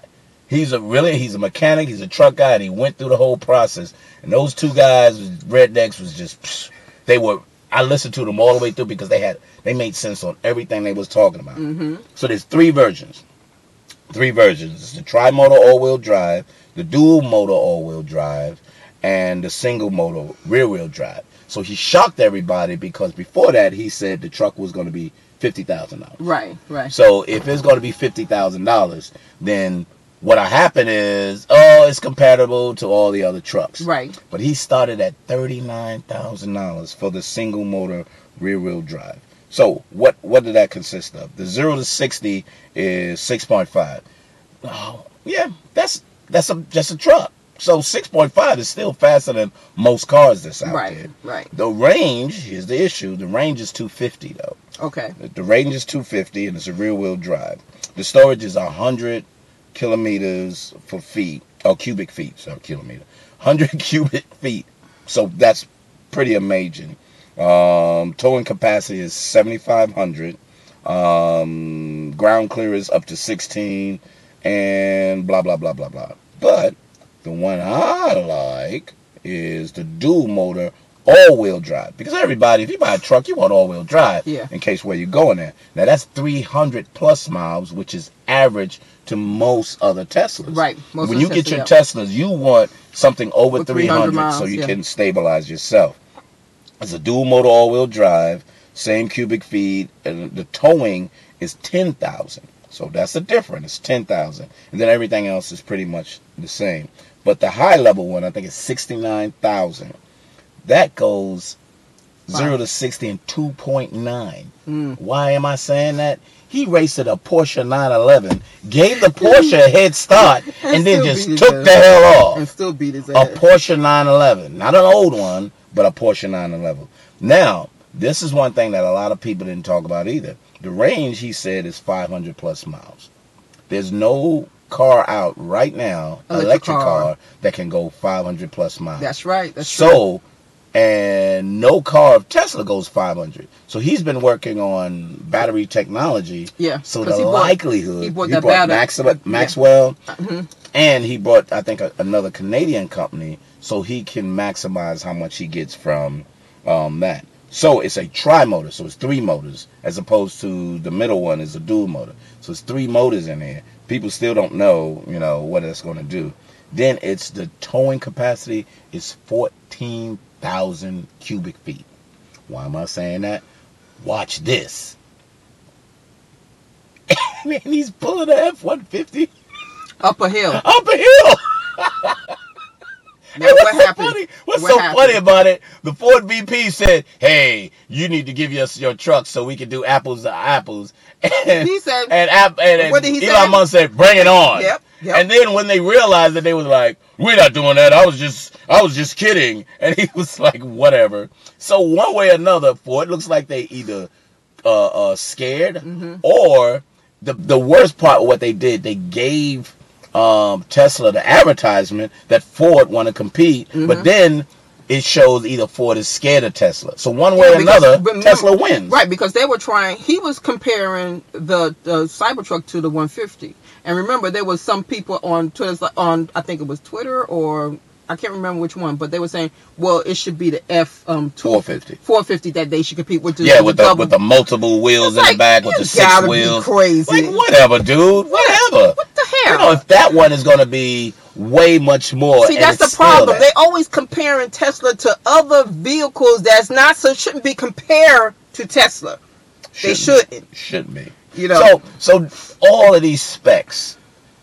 He's 0.50 0.74
a 0.74 0.80
really 0.80 1.18
he's 1.18 1.36
a 1.36 1.40
mechanic, 1.40 1.88
he's 1.88 2.02
a 2.02 2.08
truck 2.08 2.36
guy, 2.36 2.54
and 2.54 2.64
he 2.64 2.70
went 2.70 2.98
through 2.98 3.10
the 3.10 3.18
whole 3.18 3.38
process. 3.38 3.94
And 4.22 4.32
those 4.32 4.54
two 4.54 4.74
guys, 4.74 5.20
rednecks, 5.20 6.00
was 6.00 6.14
just 6.14 6.72
they 7.06 7.18
were 7.18 7.40
I 7.72 7.84
listened 7.84 8.14
to 8.16 8.26
them 8.26 8.40
all 8.40 8.54
the 8.58 8.64
way 8.64 8.72
through 8.72 8.86
because 8.86 9.10
they 9.10 9.20
had 9.20 9.38
they 9.64 9.74
made 9.74 9.96
sense 9.96 10.24
on 10.24 10.38
everything 10.44 10.84
they 10.84 10.94
was 10.94 11.08
talking 11.08 11.40
about. 11.40 11.58
Mhm. 11.58 12.00
So 12.16 12.28
there's 12.28 12.44
three 12.44 12.72
versions. 12.72 13.24
Three 14.12 14.32
versions. 14.32 14.82
It's 14.82 14.94
the 14.94 15.04
tri-motor 15.04 15.56
all-wheel 15.56 16.00
drive, 16.00 16.46
the 16.76 16.84
dual 16.84 17.22
motor 17.22 17.54
all-wheel 17.54 18.02
drive, 18.02 18.60
and 19.04 19.44
the 19.44 19.50
single 19.52 19.92
motor 19.92 20.34
rear-wheel 20.48 20.88
drive. 20.88 21.22
So 21.48 21.62
he 21.62 21.76
shocked 21.76 22.20
everybody 22.20 22.76
because 22.76 23.12
before 23.12 23.52
that 23.52 23.74
he 23.74 23.90
said 23.90 24.22
the 24.22 24.30
truck 24.30 24.58
was 24.58 24.72
going 24.72 24.88
to 24.88 24.92
be 24.92 25.12
fifty 25.40 25.64
thousand 25.64 26.00
dollars. 26.00 26.20
Right. 26.20 26.58
Right. 26.70 26.92
So 26.92 27.24
if 27.28 27.48
it's 27.48 27.62
going 27.62 27.76
to 27.76 27.82
be 27.82 27.92
fifty 27.92 28.26
thousand 28.26 28.66
dollars, 28.66 29.12
then 29.42 29.86
what'll 30.22 30.44
happen 30.44 30.88
is, 30.88 31.46
oh, 31.50 31.88
it's 31.88 32.00
compatible 32.00 32.76
to 32.76 32.88
all 32.88 33.12
the 33.12 33.24
other 33.24 33.42
trucks. 33.42 33.82
Right. 33.82 34.18
But 34.30 34.40
he 34.42 34.54
started 34.54 35.00
at 35.02 35.16
thirty-nine 35.28 36.02
thousand 36.02 36.54
dollars 36.54 36.94
for 36.94 37.12
the 37.12 37.22
single 37.22 37.64
motor 37.66 38.06
rear-wheel 38.40 38.82
drive. 38.82 39.20
So 39.50 39.84
what 39.90 40.16
what 40.22 40.44
did 40.44 40.56
that 40.56 40.70
consist 40.70 41.16
of? 41.16 41.36
The 41.36 41.46
zero 41.46 41.76
to 41.76 41.86
sixty 41.86 42.46
is 42.76 43.20
six 43.20 43.46
point 43.46 43.70
five. 43.70 44.02
Oh, 44.64 45.06
yeah, 45.26 45.50
that's 45.74 46.04
that's 46.30 46.50
a 46.50 46.56
just 46.70 46.92
a 46.92 46.98
truck. 46.98 47.32
So 47.58 47.82
six 47.82 48.08
point 48.08 48.32
five 48.32 48.60
is 48.60 48.70
still 48.70 48.94
faster 48.94 49.34
than 49.34 49.52
most 49.76 50.08
cars 50.08 50.44
that's 50.44 50.64
out 50.64 50.74
Right. 50.74 50.96
there. 50.96 51.08
Right. 51.24 51.48
The 51.52 51.68
range 51.68 52.48
is 52.50 52.68
the 52.68 52.82
issue. 52.82 53.16
The 53.16 53.28
range 53.28 53.60
is 53.60 53.72
two 53.74 53.90
fifty 53.90 54.34
though. 54.34 54.56
Okay. 54.80 55.14
The- 55.20 55.28
The 55.30 55.44
range 55.44 55.74
is 55.76 55.84
250 55.84 56.48
and 56.48 56.56
it's 56.56 56.68
a 56.68 56.74
rear 56.74 56.94
wheel 56.96 57.18
drive. 57.18 57.60
The 57.96 58.04
storage 58.06 58.46
is 58.46 58.56
100 58.56 59.26
kilometers 59.74 60.74
for 60.88 61.00
feet, 61.02 61.44
or 61.66 61.76
cubic 61.76 62.12
feet, 62.12 62.40
so 62.40 62.56
kilometer. 62.58 63.04
100 63.42 63.70
cubic 63.80 64.26
feet. 64.36 64.66
So 65.06 65.28
that's 65.36 65.66
pretty 66.12 66.36
amazing. 66.36 66.96
Um, 67.38 68.14
towing 68.14 68.44
capacity 68.44 69.00
is 69.00 69.14
7,500. 69.14 70.38
Um, 70.86 72.12
ground 72.12 72.50
clearance 72.50 72.90
up 72.90 73.06
to 73.06 73.16
16. 73.16 74.00
and 74.44 75.28
blah 75.28 75.42
blah 75.42 75.58
blah 75.58 75.74
blah 75.74 75.90
blah. 75.90 76.14
But 76.40 76.76
the 77.24 77.32
one 77.32 77.60
I 77.62 78.14
like 78.14 78.94
is 79.24 79.74
the 79.74 79.84
dual 79.84 80.28
motor 80.28 80.72
all-wheel 81.06 81.60
drive 81.60 81.98
because 81.98 82.14
everybody, 82.14 82.64
if 82.64 82.70
you 82.70 82.78
buy 82.78 82.94
a 82.94 82.98
truck, 82.98 83.28
you 83.28 83.36
want 83.36 83.52
all-wheel 83.52 83.84
drive 83.84 84.28
Yeah. 84.28 84.48
in 84.52 84.60
case 84.60 84.84
where 84.84 84.98
you're 84.98 85.08
going 85.08 85.40
at. 85.40 85.56
Now 85.76 85.86
that's 85.86 86.06
300 86.06 86.94
plus 86.94 87.30
miles, 87.30 87.72
which 87.72 87.94
is 87.94 88.12
average 88.28 88.80
to 89.08 89.16
most 89.16 89.82
other 89.82 90.06
Teslas. 90.06 90.56
Right. 90.56 90.78
Most 90.94 91.10
when 91.10 91.20
you 91.20 91.28
the 91.28 91.36
get 91.36 91.50
your 91.50 91.60
yeah. 91.60 91.66
Teslas, 91.66 92.10
you 92.10 92.30
want 92.30 92.72
something 92.94 93.32
over 93.34 93.64
300, 93.64 93.88
300 93.88 94.12
miles, 94.14 94.38
so 94.38 94.46
you 94.46 94.60
yeah. 94.60 94.68
can 94.68 94.84
stabilize 94.84 95.50
yourself. 95.50 96.00
It's 96.82 96.94
a 96.94 97.00
dual 97.00 97.26
motor 97.26 97.50
all-wheel 97.50 97.88
drive, 97.88 98.46
same 98.74 99.10
cubic 99.10 99.44
feet, 99.44 99.90
and 100.06 100.32
the 100.36 100.46
towing 100.46 101.10
is 101.40 101.56
10,000. 101.56 102.48
So 102.70 102.90
that's 102.94 103.14
the 103.14 103.22
difference. 103.22 103.66
It's 103.66 103.80
10,000. 103.80 104.48
And 104.72 104.80
then 104.80 104.90
everything 104.90 105.28
else 105.28 105.52
is 105.52 105.62
pretty 105.62 105.86
much 105.86 106.20
the 106.38 106.48
same. 106.48 106.88
But 107.24 107.40
the 107.40 107.50
high 107.50 107.76
level 107.78 108.08
one, 108.08 108.24
I 108.24 108.30
think 108.30 108.46
it's 108.48 108.56
69,000. 108.56 109.94
That 110.66 110.96
goes 110.96 111.58
0 112.30 112.58
to 112.58 112.68
60 112.68 113.08
in 113.08 113.18
2.9. 113.20 114.46
Mm. 114.68 115.00
Why 115.02 115.32
am 115.32 115.46
I 115.46 115.56
saying 115.56 115.98
that? 115.98 116.20
He 116.48 116.66
raced 116.66 116.98
a 116.98 117.04
Porsche 117.04 117.66
911, 117.68 118.42
gave 118.70 119.02
the 119.02 119.08
Porsche 119.08 119.64
a 119.66 119.70
head 119.70 119.94
start, 119.94 120.44
And 120.64 120.78
and 120.78 120.86
then 120.88 121.04
just 121.04 121.38
took 121.38 121.54
ass. 121.54 121.66
the 121.66 121.72
hell 121.72 122.04
off 122.26 122.38
and 122.38 122.48
still 122.48 122.74
beat 122.74 122.96
his 122.96 123.08
a. 123.10 123.14
Porsche 123.14 123.78
911, 123.78 124.58
not 124.58 124.74
an 124.74 124.82
old 124.82 125.14
one, 125.14 125.52
but 125.76 125.86
a 125.86 125.92
Porsche 125.92 126.30
911. 126.30 126.88
Now, 127.20 127.70
this 127.94 128.24
is 128.24 128.34
one 128.34 128.54
thing 128.54 128.72
that 128.72 128.84
a 128.84 128.92
lot 128.92 129.12
of 129.12 129.22
people 129.22 129.46
didn't 129.46 129.66
talk 129.66 129.86
about 129.86 130.08
either. 130.08 130.36
The 130.62 130.72
range, 130.72 131.20
he 131.20 131.32
said, 131.34 131.66
is 131.68 131.78
500 131.80 132.36
plus 132.36 132.66
miles. 132.66 133.10
There's 133.70 133.92
no 133.92 134.50
car 134.70 135.08
out 135.08 135.34
right 135.38 135.76
now, 135.76 136.22
Electric 136.30 136.46
electric, 136.46 136.78
car. 136.78 137.02
car. 137.04 137.18
that 137.42 137.54
can 137.54 137.70
go 137.70 137.90
500 137.90 138.52
plus 138.52 138.80
miles. 138.80 139.02
That's 139.02 139.24
right. 139.26 139.54
That's 139.54 139.76
true. 139.76 139.88
And 140.74 141.60
no 141.62 141.82
car 141.82 142.16
of 142.16 142.30
Tesla 142.30 142.64
goes 142.64 142.88
500. 142.88 143.48
So 143.68 143.80
he's 143.80 144.04
been 144.04 144.22
working 144.22 144.60
on 144.60 145.16
battery 145.16 145.66
technology. 145.66 146.48
Yeah. 146.58 146.82
So 146.82 147.04
the 147.04 147.16
he 147.18 147.24
bought- 147.24 147.32
likelihood 147.34 148.04
he 148.04 148.10
bought 148.10 148.30
he 148.30 148.36
battery. 148.40 148.76
Yeah. 148.76 149.14
Maxwell 149.26 149.96
Mhm. 150.08 150.48
and 150.74 151.04
he 151.04 151.18
bought 151.18 151.52
I 151.52 151.62
think 151.62 151.82
a, 151.82 151.92
another 151.98 152.32
Canadian 152.32 152.88
company 152.88 153.40
so 153.62 153.82
he 153.82 154.04
can 154.04 154.36
maximize 154.36 155.04
how 155.04 155.14
much 155.14 155.38
he 155.38 155.48
gets 155.48 155.76
from 155.76 156.26
um, 156.68 157.00
that. 157.02 157.26
So 157.52 157.80
it's 157.80 157.98
a 157.98 158.06
tri 158.08 158.46
motor, 158.46 158.70
so 158.70 158.86
it's 158.86 158.94
three 158.96 159.22
motors 159.22 159.68
as 159.84 159.98
opposed 159.98 160.40
to 160.42 160.78
the 160.80 160.92
middle 160.92 161.22
one 161.22 161.42
is 161.42 161.56
a 161.56 161.60
dual 161.60 161.88
motor. 161.88 162.14
So 162.42 162.52
it's 162.52 162.62
three 162.62 162.88
motors 162.88 163.28
in 163.28 163.40
there. 163.40 163.64
People 163.88 164.12
still 164.12 164.36
don't 164.36 164.54
know, 164.54 165.04
you 165.08 165.18
know, 165.18 165.42
what 165.42 165.64
it's 165.64 165.82
going 165.82 165.98
to 165.98 166.04
do. 166.04 166.32
Then 166.72 167.00
it's 167.02 167.32
the 167.32 167.48
towing 167.60 168.00
capacity 168.00 168.68
is 168.92 169.18
14,000 170.42 171.08
cubic 171.20 171.58
feet. 171.58 171.86
Why 172.48 172.66
am 172.66 172.76
I 172.76 172.86
saying 172.86 173.22
that? 173.22 173.44
Watch 174.04 174.40
this. 174.40 174.96
Man, 177.46 177.60
he's 177.62 177.92
pulling 177.92 178.30
a 178.30 178.34
F 178.34 178.64
150 178.64 179.30
Up 180.02 180.20
a 180.22 180.30
hill. 180.30 180.54
up 180.54 180.88
a 180.88 180.98
hill. 180.98 181.36
Now, 183.38 183.46
And 183.46 183.54
what 183.56 183.64
what's 183.64 183.78
so 183.78 183.86
happened? 183.86 184.08
funny? 184.08 184.28
What's 184.46 184.64
What 184.64 184.72
so 184.72 184.80
happened? 184.80 184.98
funny 184.98 185.14
about 185.14 185.46
it? 185.46 185.62
The 185.84 185.94
Ford 185.94 186.28
VP 186.28 186.72
said, 186.72 187.06
"Hey, 187.20 187.70
you 187.88 188.10
need 188.10 188.26
to 188.26 188.34
give 188.34 188.52
us 188.54 188.78
your 188.80 188.96
truck 188.96 189.28
so 189.28 189.44
we 189.46 189.56
can 189.56 189.70
do 189.70 189.86
apples 189.86 190.24
to 190.24 190.34
apples." 190.34 190.94
And 191.46 191.70
He 191.70 191.80
said- 191.80 192.06
and, 192.10 192.30
and, 192.32 192.60
and 192.60 192.92
What 192.92 193.04
did 193.04 193.14
he 193.22 193.28
Elon 193.28 193.46
say? 193.46 193.52
Musk 193.52 193.72
said, 193.72 193.96
"Bring 193.96 194.18
it 194.18 194.26
on." 194.26 194.62
Yep, 194.62 194.82
yep. 195.04 195.16
And 195.16 195.30
then 195.30 195.54
when 195.54 195.68
they 195.68 195.80
realized 195.80 196.34
that 196.34 196.44
they 196.44 196.56
was 196.56 196.66
like, 196.66 196.98
"We're 197.20 197.36
not 197.36 197.54
doing 197.54 197.76
that. 197.76 197.94
I 197.94 198.06
was 198.06 198.18
just, 198.18 198.58
I 198.70 198.82
was 198.82 198.96
just 198.96 199.18
kidding," 199.18 199.66
and 199.80 199.96
he 199.96 200.08
was 200.16 200.40
like, 200.40 200.62
"Whatever." 200.64 201.30
So 201.58 201.82
one 201.82 202.16
way 202.16 202.32
or 202.32 202.36
another, 202.36 202.74
Ford 202.76 203.10
looks 203.10 203.28
like 203.30 203.48
they 203.48 203.62
either 203.64 204.10
uh, 204.66 204.88
uh, 205.12 205.16
scared 205.16 205.76
Mm-hmm. 205.76 206.16
or 206.24 206.84
the 207.22 207.34
the 207.34 207.60
worst 207.60 207.98
part 207.98 208.22
of 208.22 208.28
what 208.28 208.40
they 208.40 208.54
did, 208.54 208.82
they 208.84 208.96
gave 208.96 209.76
um, 210.16 210.64
Tesla 210.70 211.12
the 211.12 211.26
advertisement 211.28 212.12
that 212.30 212.42
Ford 212.44 212.90
want 212.90 213.08
to 213.08 213.14
compete, 213.14 213.68
Mm-hmm. 213.70 213.88
but 213.88 214.04
then 214.04 214.46
it 214.88 215.04
shows 215.04 215.46
either 215.46 215.68
Ford 215.68 215.98
is 216.00 216.08
scared 216.08 216.44
of 216.44 216.56
Tesla. 216.56 216.98
So 216.98 217.12
one 217.12 217.38
way 217.38 217.48
Yeah, 217.52 217.58
or 217.58 217.62
another, 217.62 217.92
remember- 218.00 218.24
Tesla 218.24 218.58
wins. 218.58 218.92
Right, 218.92 219.08
because 219.08 219.34
they 219.34 219.46
were 219.46 219.60
trying. 219.60 219.98
He 219.98 220.18
was 220.18 220.40
comparing 220.40 221.22
the, 221.32 221.76
the 221.84 222.06
Cybertruck 222.06 222.66
to 222.68 222.82
the 222.82 222.90
150, 222.90 223.54
and 223.86 223.98
remember 223.98 224.30
there 224.30 224.46
was 224.46 224.62
some 224.62 224.84
people 224.84 225.20
on 225.24 225.52
Twitter, 225.52 225.90
on 225.98 226.30
I 226.36 226.42
think 226.42 226.62
it 226.62 226.68
was 226.68 226.80
Twitter 226.80 227.24
or 227.24 227.78
I 228.12 228.16
can't 228.16 228.34
remember 228.34 228.60
which 228.60 228.76
one, 228.76 228.96
but 228.96 229.12
they 229.12 229.20
were 229.20 229.28
saying, 229.28 229.52
well, 229.78 230.00
it 230.04 230.16
should 230.18 230.38
be 230.40 230.50
the 230.50 230.72
F 230.72 231.08
um 231.08 231.30
450. 231.30 231.96
450 232.04 232.52
that 232.52 232.70
they 232.72 232.82
should 232.82 232.98
compete 232.98 233.22
with. 233.22 233.38
The, 233.38 233.44
Yeah, 233.44 233.62
with 233.62 233.78
the 233.78 233.84
double- 233.84 234.00
with 234.00 234.10
the 234.10 234.18
multiple 234.18 234.82
wheels 234.82 235.16
in 235.16 235.24
the 235.24 235.36
back, 235.38 235.64
with 235.64 235.78
the 235.78 235.86
six 235.86 236.28
wheels. 236.28 236.64
crazy. 236.64 237.12
Like 237.12 237.36
whatever, 237.36 237.78
dude. 237.78 238.26
Whatever. 238.28 238.94
What 238.96 239.08
the 239.16 239.26
hell? 239.44 239.54
You 239.54 239.60
know, 239.60 239.72
if 239.74 239.88
that 239.88 240.14
one 240.14 240.32
is 240.32 240.44
going 240.44 240.58
to 240.58 240.66
be 240.66 241.14
way 241.36 241.78
much 241.78 242.12
more. 242.14 242.48
See, 242.48 242.58
that's 242.58 242.78
the 242.80 242.96
problem. 242.96 243.30
that. 243.38 243.40
They 243.42 243.52
always 243.56 243.88
comparing 243.88 244.50
Tesla 244.50 244.96
to 244.96 245.16
other 245.28 245.66
vehicles 245.68 246.42
that's 246.42 246.72
not 246.72 246.98
so 246.98 247.14
shouldn't 247.14 247.44
be 247.44 247.54
compared 247.54 248.34
to 248.54 248.66
Tesla. 248.66 249.20
They 249.84 249.94
shouldn't. 249.94 250.48
Shouldn't 250.56 250.96
be. 250.96 251.12
You 251.36 251.48
know. 251.48 251.82
So, 251.98 252.28
so 252.28 252.58
all 252.62 252.94
of 252.94 253.02
these 253.02 253.22
specs 253.22 253.98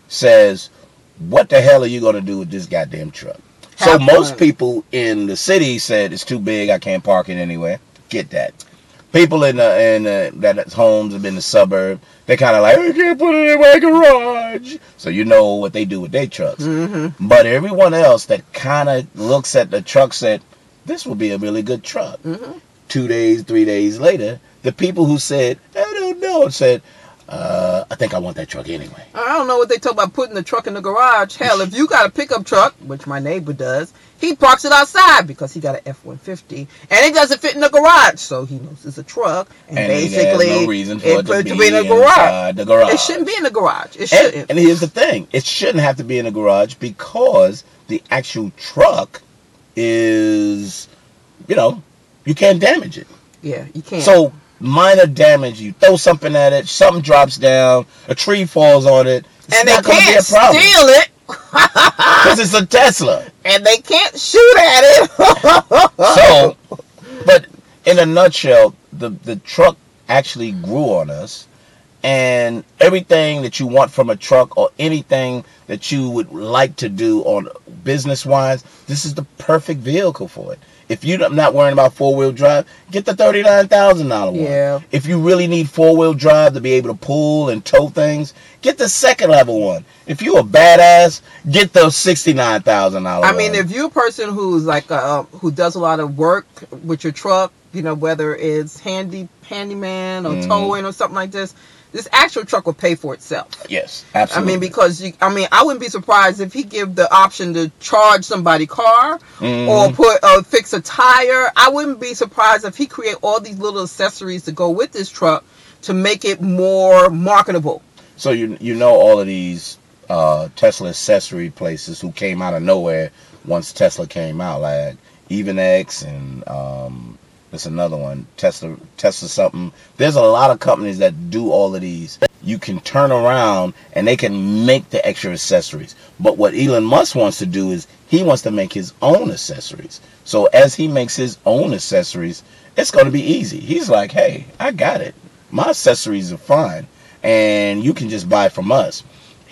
says, 0.09 0.71
what 1.19 1.49
the 1.49 1.61
hell 1.61 1.83
are 1.83 1.89
you 1.89 2.01
going 2.01 2.15
to 2.15 2.21
do 2.21 2.39
with 2.39 2.51
this 2.51 2.67
goddamn 2.67 3.11
truck? 3.11 3.39
So 3.77 3.93
Have 3.93 4.03
most 4.03 4.39
people 4.39 4.85
in 4.93 5.27
the 5.27 5.37
city 5.37 5.79
said 5.79 6.13
it's 6.13 6.25
too 6.25 6.39
big. 6.39 6.71
I 6.71 6.79
can't 6.79 7.05
park 7.05 7.29
it 7.29 7.35
anywhere. 7.35 7.79
Get 8.09 8.31
that. 8.31 8.65
People 9.13 9.45
in 9.45 9.57
the 9.57 9.83
in 9.83 10.03
the, 10.05 10.33
that 10.37 10.73
homes 10.73 11.13
have 11.13 11.23
been 11.23 11.35
the 11.35 11.43
suburb. 11.43 12.01
They 12.27 12.37
kind 12.37 12.57
of 12.57 12.63
like 12.63 12.79
I 12.79 12.93
can't 12.93 13.19
put 13.19 13.35
it 13.35 13.53
in 13.53 13.61
my 13.61 13.79
garage. 13.79 14.77
So 14.97 15.11
you 15.11 15.25
know 15.25 15.55
what 15.55 15.73
they 15.73 15.85
do 15.85 16.01
with 16.01 16.13
their 16.13 16.27
trucks. 16.27 16.63
Mm-hmm. 16.63 17.27
But 17.27 17.47
everyone 17.47 17.95
else 17.95 18.27
that 18.27 18.53
kind 18.53 18.89
of 18.89 19.19
looks 19.19 19.55
at 19.57 19.71
the 19.71 19.81
truck 19.81 20.13
said, 20.13 20.43
this 20.87 21.07
will 21.07 21.15
be 21.15 21.31
a 21.31 21.39
really 21.39 21.63
good 21.63 21.83
truck. 21.83 22.21
Mm-hmm. 22.23 22.59
Two 22.89 23.09
days, 23.09 23.43
three 23.43 23.65
days 23.65 23.99
later, 23.99 24.41
the 24.63 24.73
people 24.73 25.05
who 25.05 25.19
said, 25.19 25.59
don't 26.21 26.41
know, 26.43 26.49
said, 26.49 26.83
uh, 27.29 27.85
I 27.91 27.95
think 27.97 28.15
I 28.15 28.19
want 28.21 28.37
that 28.37 28.49
truck 28.49 28.69
anyway. 28.69 29.05
I 29.15 29.37
don't 29.37 29.49
know 29.49 29.59
what 29.59 29.69
they 29.69 29.79
talk 29.79 29.93
about 29.93 30.13
putting 30.13 30.35
the 30.37 30.43
truck 30.45 30.67
in 30.69 30.75
the 30.75 30.81
garage. 30.81 31.35
Hell, 31.37 31.61
if 31.61 31.75
you 31.75 31.89
got 31.89 32.07
a 32.07 32.11
pickup 32.11 32.45
truck, 32.45 32.75
which 32.85 33.07
my 33.07 33.19
neighbor 33.19 33.53
does, 33.53 33.93
he 34.21 34.37
parks 34.37 34.65
it 34.65 34.71
outside 34.73 35.27
because 35.27 35.53
he 35.53 35.59
got 35.61 35.75
an 35.75 35.81
F 35.87 36.05
one 36.05 36.19
fifty, 36.19 36.69
and 36.89 37.05
it 37.07 37.13
doesn't 37.15 37.41
fit 37.41 37.55
in 37.57 37.61
the 37.61 37.69
garage, 37.69 38.21
so 38.21 38.45
he 38.47 38.59
knows 38.61 38.87
it's 38.87 38.97
a 38.99 39.03
truck. 39.03 39.49
And, 39.69 39.77
And 39.79 39.89
basically, 39.89 40.47
no 40.51 40.67
reason 40.67 41.01
for 41.01 41.07
it, 41.09 41.17
to 41.17 41.23
put 41.25 41.45
be, 41.45 41.51
in 41.51 41.75
the 41.75 41.83
garage. 41.85 42.55
the 42.55 42.65
garage. 42.65 42.95
It 42.95 43.01
shouldn't 43.01 43.27
be 43.27 43.35
in 43.37 43.43
the 43.43 43.51
garage. 43.51 43.97
It 43.97 44.01
And, 44.01 44.09
shouldn't. 44.09 44.51
and 44.51 44.59
here's 44.59 44.81
the 44.81 44.87
thing: 44.87 45.27
it 45.33 45.45
shouldn't 45.45 45.81
have 45.81 45.97
to 45.97 46.05
be 46.05 46.19
in 46.19 46.27
the 46.27 46.31
garage 46.31 46.75
because 46.75 47.65
the 47.89 48.03
actual 48.11 48.53
truck 48.57 49.21
is, 49.75 50.89
you 51.49 51.57
know, 51.57 51.83
you 52.25 52.35
can't 52.35 52.61
damage 52.61 52.99
it. 52.99 53.07
yeah, 53.43 53.67
you 53.75 53.83
can't. 53.83 54.03
So 54.03 54.33
minor 54.61 55.07
damage, 55.07 55.61
you 55.61 55.73
throw 55.73 55.97
something 55.97 56.35
at 56.37 56.53
it, 56.53 56.67
something 56.69 57.03
drops 57.03 57.37
down, 57.37 57.87
a 58.09 58.15
tree 58.15 58.45
falls 58.45 58.87
on 58.87 59.07
it. 59.07 59.27
It's 59.49 59.59
and 59.59 59.69
they 59.69 59.73
not 59.73 59.85
be 59.85 59.91
a 59.91 59.95
can't 59.95 60.27
problem 60.27 60.63
steal 60.63 60.89
it, 60.89 61.09
because 61.27 62.39
it's 62.39 62.55
a 62.55 62.67
Tesla. 62.67 63.25
and 63.45 63.65
they 63.65 63.79
can't 63.79 64.19
shoot 64.19 64.57
at 64.59 64.83
it. 64.85 65.11
So, 66.17 66.57
but 67.25 67.47
in 67.85 67.99
a 67.99 68.07
nutshell, 68.07 68.75
the 68.93 69.11
the 69.11 69.37
truck 69.37 69.77
actually 70.09 70.53
grew 70.53 70.95
on 70.97 71.11
us, 71.11 71.47
and 72.03 72.65
everything 72.81 73.43
that 73.43 73.59
you 73.61 73.67
want 73.67 73.91
from 73.91 74.11
a 74.11 74.17
truck 74.17 74.57
or 74.57 74.71
anything 74.79 75.45
that 75.67 75.91
you 75.91 76.09
would 76.11 76.33
like 76.33 76.77
to 76.77 76.89
do 76.89 77.23
on 77.23 77.49
business 77.85 78.25
wise, 78.25 78.63
this 78.87 79.05
is 79.05 79.15
the 79.15 79.25
perfect 79.39 79.81
vehicle 79.81 80.29
for 80.29 80.53
it. 80.53 80.59
If 80.89 81.05
you're 81.05 81.29
not 81.31 81.53
worrying 81.53 81.73
about 81.73 81.95
four 81.95 82.15
wheel 82.15 82.31
drive, 82.31 82.65
get 82.93 83.05
the 83.05 83.15
thirty 83.15 83.43
nine 83.43 83.67
thousand 83.67 84.09
dollar 84.09 84.31
one. 84.31 84.41
Yeah. 84.41 84.81
If 84.93 85.07
you 85.07 85.19
really 85.21 85.47
need 85.49 85.69
four 85.69 85.97
wheel 85.97 86.15
drive 86.15 86.55
to 86.55 86.61
be 86.61 86.73
able 86.73 86.91
to 86.91 86.97
pull 86.97 87.49
and 87.49 87.65
tow 87.65 87.89
things, 87.89 88.35
get 88.63 88.79
the 88.79 88.89
second 88.89 89.31
level 89.31 89.61
one. 89.61 89.85
If 90.07 90.23
you 90.23 90.37
a 90.37 90.45
badass, 90.45 91.23
get 91.51 91.73
the 91.73 91.91
sixty 91.91 92.33
nine 92.35 92.63
thousand 92.63 93.03
dollar. 93.03 93.23
One. 93.27 93.35
I 93.35 93.37
mean, 93.37 93.55
if 93.57 93.71
you're 93.73 93.87
a 93.87 93.91
person 93.91 94.31
who's 94.31 94.65
like 94.65 94.89
uh, 94.91 95.25
who 95.25 95.51
does 95.51 95.75
a 95.75 95.81
lot 95.81 95.99
of 95.99 96.17
work 96.17 96.47
with 96.85 97.03
your 97.03 97.13
truck, 97.13 97.53
you 97.73 97.83
know, 97.83 97.95
whether 97.95 98.35
it's 98.37 98.79
handy 98.79 99.29
handyman 99.49 100.25
or 100.25 100.35
Mhm. 100.35 100.47
towing 100.47 100.85
or 100.85 100.93
something 100.93 101.17
like 101.17 101.33
this, 101.33 101.55
this 101.93 102.09
actual 102.13 102.45
truck 102.45 102.67
will 102.67 102.75
pay 102.75 102.95
for 102.95 103.15
itself. 103.15 103.49
yes, 103.69 104.05
absolutely. 104.15 104.53
I 104.53 104.55
mean, 104.55 104.61
because 104.61 105.01
you, 105.01 105.13
I 105.21 105.33
mean, 105.35 105.49
I 105.51 105.63
wouldn't 105.65 105.81
be 105.81 105.89
surprised 105.89 106.41
if 106.41 106.53
he 106.53 106.63
give 106.63 106.95
the 106.95 107.11
option 107.13 107.55
to 107.55 107.71
charge 107.81 108.25
somebody 108.25 108.67
car 108.67 109.19
Mhm. 109.39 109.69
or 109.69 109.93
put 109.93 110.19
uh, 110.23 110.43
fix 110.43 110.73
a 110.73 110.81
tire. 110.81 111.51
I 111.57 111.71
wouldn't 111.71 112.01
be 112.01 112.15
surprised 112.15 112.65
if 112.65 112.77
he 112.77 112.87
create 112.87 113.17
all 113.23 113.41
these 113.41 113.59
little 113.59 113.83
accessories 113.83 114.45
to 114.45 114.53
go 114.53 114.71
with 114.71 114.93
this 114.93 115.09
truck 115.09 115.45
to 115.83 115.95
make 115.95 116.25
it 116.25 116.41
more 116.43 117.09
marketable. 117.11 117.83
So 118.17 118.31
you 118.31 118.57
you 118.61 118.75
know 118.75 118.95
all 118.95 119.21
of 119.21 119.27
these 119.27 119.79
uh, 120.11 120.49
Tesla 120.57 120.91
accessory 120.91 121.51
places 121.51 122.01
who 122.01 122.13
came 122.13 122.41
out 122.43 122.55
of 122.55 122.63
nowhere 122.63 123.11
once 123.45 123.73
Tesla 123.73 124.07
came 124.07 124.41
out, 124.41 124.61
like 124.61 124.97
EVANNEX 125.31 126.05
and 126.07 126.47
um, 126.49 127.19
there's 127.51 127.67
another 127.67 127.97
one, 127.97 128.27
Tesla 128.37 128.77
Tesla 128.97 129.29
something. 129.29 129.73
There's 129.97 130.17
a 130.17 130.23
lot 130.23 130.51
of 130.51 130.59
companies 130.59 130.99
that 130.99 131.31
do 131.31 131.51
all 131.51 131.75
of 131.75 131.81
these. 131.81 132.19
You 132.43 132.59
can 132.59 132.81
turn 132.81 133.13
around 133.13 133.75
and 133.93 134.07
they 134.07 134.17
can 134.17 134.67
make 134.67 134.91
the 134.91 135.05
extra 135.07 135.33
accessories. 135.33 135.95
But 136.19 136.37
what 136.37 136.55
Elon 136.55 136.85
Musk 136.85 137.15
wants 137.15 137.39
to 137.39 137.47
do 137.47 137.71
is 137.71 137.87
he 138.09 138.23
wants 138.23 138.43
to 138.43 138.51
make 138.51 138.73
his 138.73 138.93
own 139.01 139.31
accessories. 139.31 140.01
So 140.25 140.47
as 140.47 140.75
he 140.75 140.89
makes 140.89 141.17
his 141.17 141.39
own 141.47 141.73
accessories, 141.73 142.43
it's 142.77 142.91
going 142.91 143.07
to 143.07 143.13
be 143.13 143.23
easy. 143.23 143.61
He's 143.61 143.89
like, 143.89 144.11
hey, 144.11 144.47
I 144.59 144.73
got 144.73 145.01
it. 145.01 145.15
My 145.51 145.69
accessories 145.71 146.33
are 146.33 146.39
fine. 146.39 146.87
And 147.23 147.83
you 147.83 147.95
can 147.95 148.09
just 148.09 148.29
buy 148.29 148.49
from 148.49 148.71
us. 148.71 149.03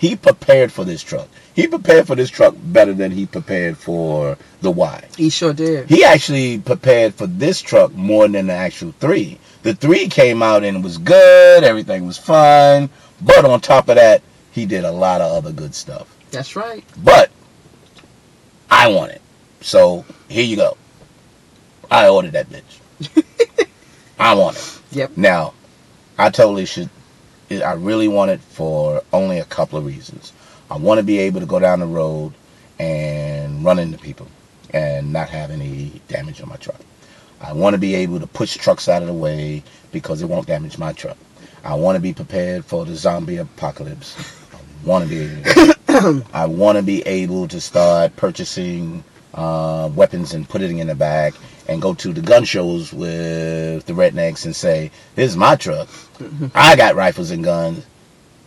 He 0.05 0.15
prepared 0.15 0.71
for 0.71 0.85
this 0.85 1.01
truck. 1.01 1.27
He 1.55 1.65
prepared 1.65 2.05
for 2.05 2.13
this 2.13 2.29
truck 2.29 2.53
better 2.61 2.93
than 2.93 3.09
he 3.09 3.25
prepared 3.25 3.75
for 3.75 4.37
the 4.61 4.69
Y. 4.69 5.03
He 5.17 5.31
sure 5.31 5.51
did. 5.51 5.89
He 5.89 6.03
actually 6.03 6.59
prepared 6.59 7.15
for 7.15 7.25
this 7.25 7.59
truck 7.59 7.91
more 7.95 8.27
than 8.27 8.45
the 8.45 8.53
actual 8.53 8.93
three. 8.99 9.39
The 9.63 9.73
three 9.73 10.07
came 10.07 10.43
out 10.43 10.63
and 10.63 10.77
it 10.77 10.83
was 10.83 10.99
good, 10.99 11.63
everything 11.63 12.05
was 12.05 12.19
fine. 12.19 12.91
But 13.19 13.45
on 13.45 13.61
top 13.61 13.89
of 13.89 13.95
that, 13.95 14.21
he 14.51 14.67
did 14.67 14.83
a 14.83 14.91
lot 14.91 15.21
of 15.21 15.31
other 15.31 15.51
good 15.51 15.73
stuff. 15.73 16.15
That's 16.29 16.55
right. 16.55 16.85
But 17.03 17.31
I 18.69 18.89
want 18.89 19.11
it. 19.11 19.23
So 19.61 20.05
here 20.29 20.45
you 20.45 20.55
go. 20.55 20.77
I 21.89 22.09
ordered 22.09 22.33
that 22.33 22.47
bitch. 22.51 23.65
I 24.19 24.35
want 24.35 24.57
it. 24.57 24.81
Yep. 24.91 25.17
Now, 25.17 25.53
I 26.15 26.29
totally 26.29 26.65
should. 26.65 26.91
I 27.51 27.73
really 27.73 28.07
want 28.07 28.31
it 28.31 28.41
for 28.41 29.03
only 29.13 29.39
a 29.39 29.45
couple 29.45 29.77
of 29.77 29.85
reasons. 29.85 30.33
I 30.69 30.77
want 30.77 30.99
to 30.99 31.03
be 31.03 31.19
able 31.19 31.41
to 31.41 31.45
go 31.45 31.59
down 31.59 31.79
the 31.79 31.85
road 31.85 32.33
and 32.79 33.63
run 33.63 33.79
into 33.79 33.97
people 33.97 34.27
and 34.71 35.13
not 35.13 35.29
have 35.29 35.51
any 35.51 36.01
damage 36.07 36.41
on 36.41 36.49
my 36.49 36.55
truck. 36.55 36.79
I 37.39 37.53
want 37.53 37.75
to 37.75 37.77
be 37.77 37.95
able 37.95 38.19
to 38.19 38.27
push 38.27 38.57
trucks 38.57 38.89
out 38.89 39.01
of 39.01 39.07
the 39.07 39.13
way 39.13 39.63
because 39.91 40.21
it 40.21 40.25
won't 40.25 40.47
damage 40.47 40.77
my 40.77 40.93
truck. 40.93 41.17
I 41.63 41.75
want 41.75 41.95
to 41.95 41.99
be 41.99 42.13
prepared 42.13 42.65
for 42.65 42.85
the 42.85 42.95
zombie 42.95 43.37
apocalypse. 43.37 44.15
I 44.53 44.87
want 44.87 45.09
to 45.09 45.09
be. 45.09 46.23
I 46.33 46.45
want 46.45 46.77
to 46.77 46.83
be 46.83 47.01
able 47.03 47.47
to 47.47 47.61
start 47.61 48.15
purchasing 48.15 49.03
uh, 49.35 49.89
weapons 49.93 50.33
and 50.33 50.47
putting 50.49 50.79
it 50.79 50.81
in 50.81 50.87
the 50.87 50.95
bag 50.95 51.35
and 51.67 51.81
go 51.81 51.93
to 51.93 52.13
the 52.13 52.21
gun 52.21 52.43
shows 52.45 52.91
with 52.93 53.85
the 53.85 53.93
rednecks 53.93 54.45
and 54.45 54.55
say, 54.55 54.91
"This 55.15 55.31
is 55.31 55.37
my 55.37 55.55
truck. 55.55 55.87
I 56.55 56.75
got 56.75 56.95
rifles 56.95 57.31
and 57.31 57.43
guns. 57.43 57.85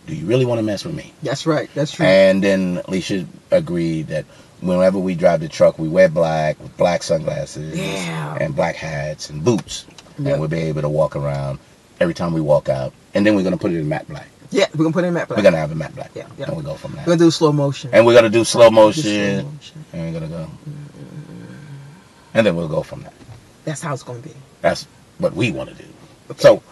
Do 0.07 0.15
you 0.17 0.27
really 0.27 0.47
want 0.47 0.59
to 0.59 0.63
mess 0.63 0.85
with 0.85 0.95
me?" 0.95 1.13
That's 1.23 1.47
right. 1.47 1.69
That's 1.75 1.93
true. 1.93 2.07
And 2.07 2.43
then 2.43 2.83
Alicia 2.89 3.27
agreed 3.51 4.09
that 4.09 4.25
whenever 4.61 4.99
we 4.99 5.15
drive 5.15 5.41
the 5.41 5.49
truck, 5.49 5.79
we 5.79 5.89
wear 5.89 6.09
black 6.09 6.59
with 6.61 6.77
black 6.77 7.03
sunglasses 7.03 7.79
Yeah. 7.79 8.37
and 8.41 8.57
black 8.57 8.75
hats 8.77 9.31
and 9.31 9.45
boots, 9.45 9.85
Yep. 10.19 10.27
and 10.33 10.41
we'll 10.41 10.49
be 10.49 10.59
able 10.63 10.83
to 10.83 10.89
walk 10.89 11.15
around 11.15 11.59
every 12.01 12.15
time 12.15 12.33
we 12.33 12.41
walk 12.41 12.69
out. 12.69 12.93
And 13.15 13.27
then 13.27 13.35
we're 13.37 13.43
gonna 13.45 13.57
put 13.59 13.73
it 13.73 13.79
in 13.79 13.89
matte 13.89 14.09
black. 14.09 14.29
Yeah, 14.51 14.67
we're 14.75 14.85
gonna 14.85 14.93
put 14.93 15.05
in 15.05 15.09
in 15.09 15.15
that 15.15 15.29
We're 15.31 15.43
gonna 15.43 15.59
have 15.59 15.73
a 15.73 15.75
matte 15.75 15.95
black, 15.95 16.11
Yeah, 16.15 16.27
yeah. 16.39 16.47
and 16.47 16.55
we'll 16.57 16.65
go 16.65 16.75
from 16.75 16.93
there. 16.93 17.05
We're 17.07 17.15
gonna 17.15 17.27
do 17.27 17.31
slow 17.31 17.53
motion. 17.53 17.91
And 17.93 18.07
we're 18.07 18.15
gonna 18.15 18.31
do 18.31 18.45
slow 18.45 18.71
Do 18.71 18.77
motion, 18.77 19.03
slow 19.03 19.53
motion. 19.53 19.85
and 19.93 20.03
we're 20.15 20.21
gonna 20.21 20.33
go, 20.33 20.51
and 22.35 22.47
then 22.47 22.57
we'll 22.57 22.69
go 22.69 22.83
from 22.83 23.03
there. 23.03 23.13
That's 23.65 23.83
how 23.83 23.95
it's 23.95 24.03
gonna 24.05 24.21
be. 24.21 24.35
That's 24.63 24.87
what 25.19 25.35
we 25.35 25.53
want 25.53 25.71
to 25.71 25.77
do. 25.77 25.89
So 26.39 26.63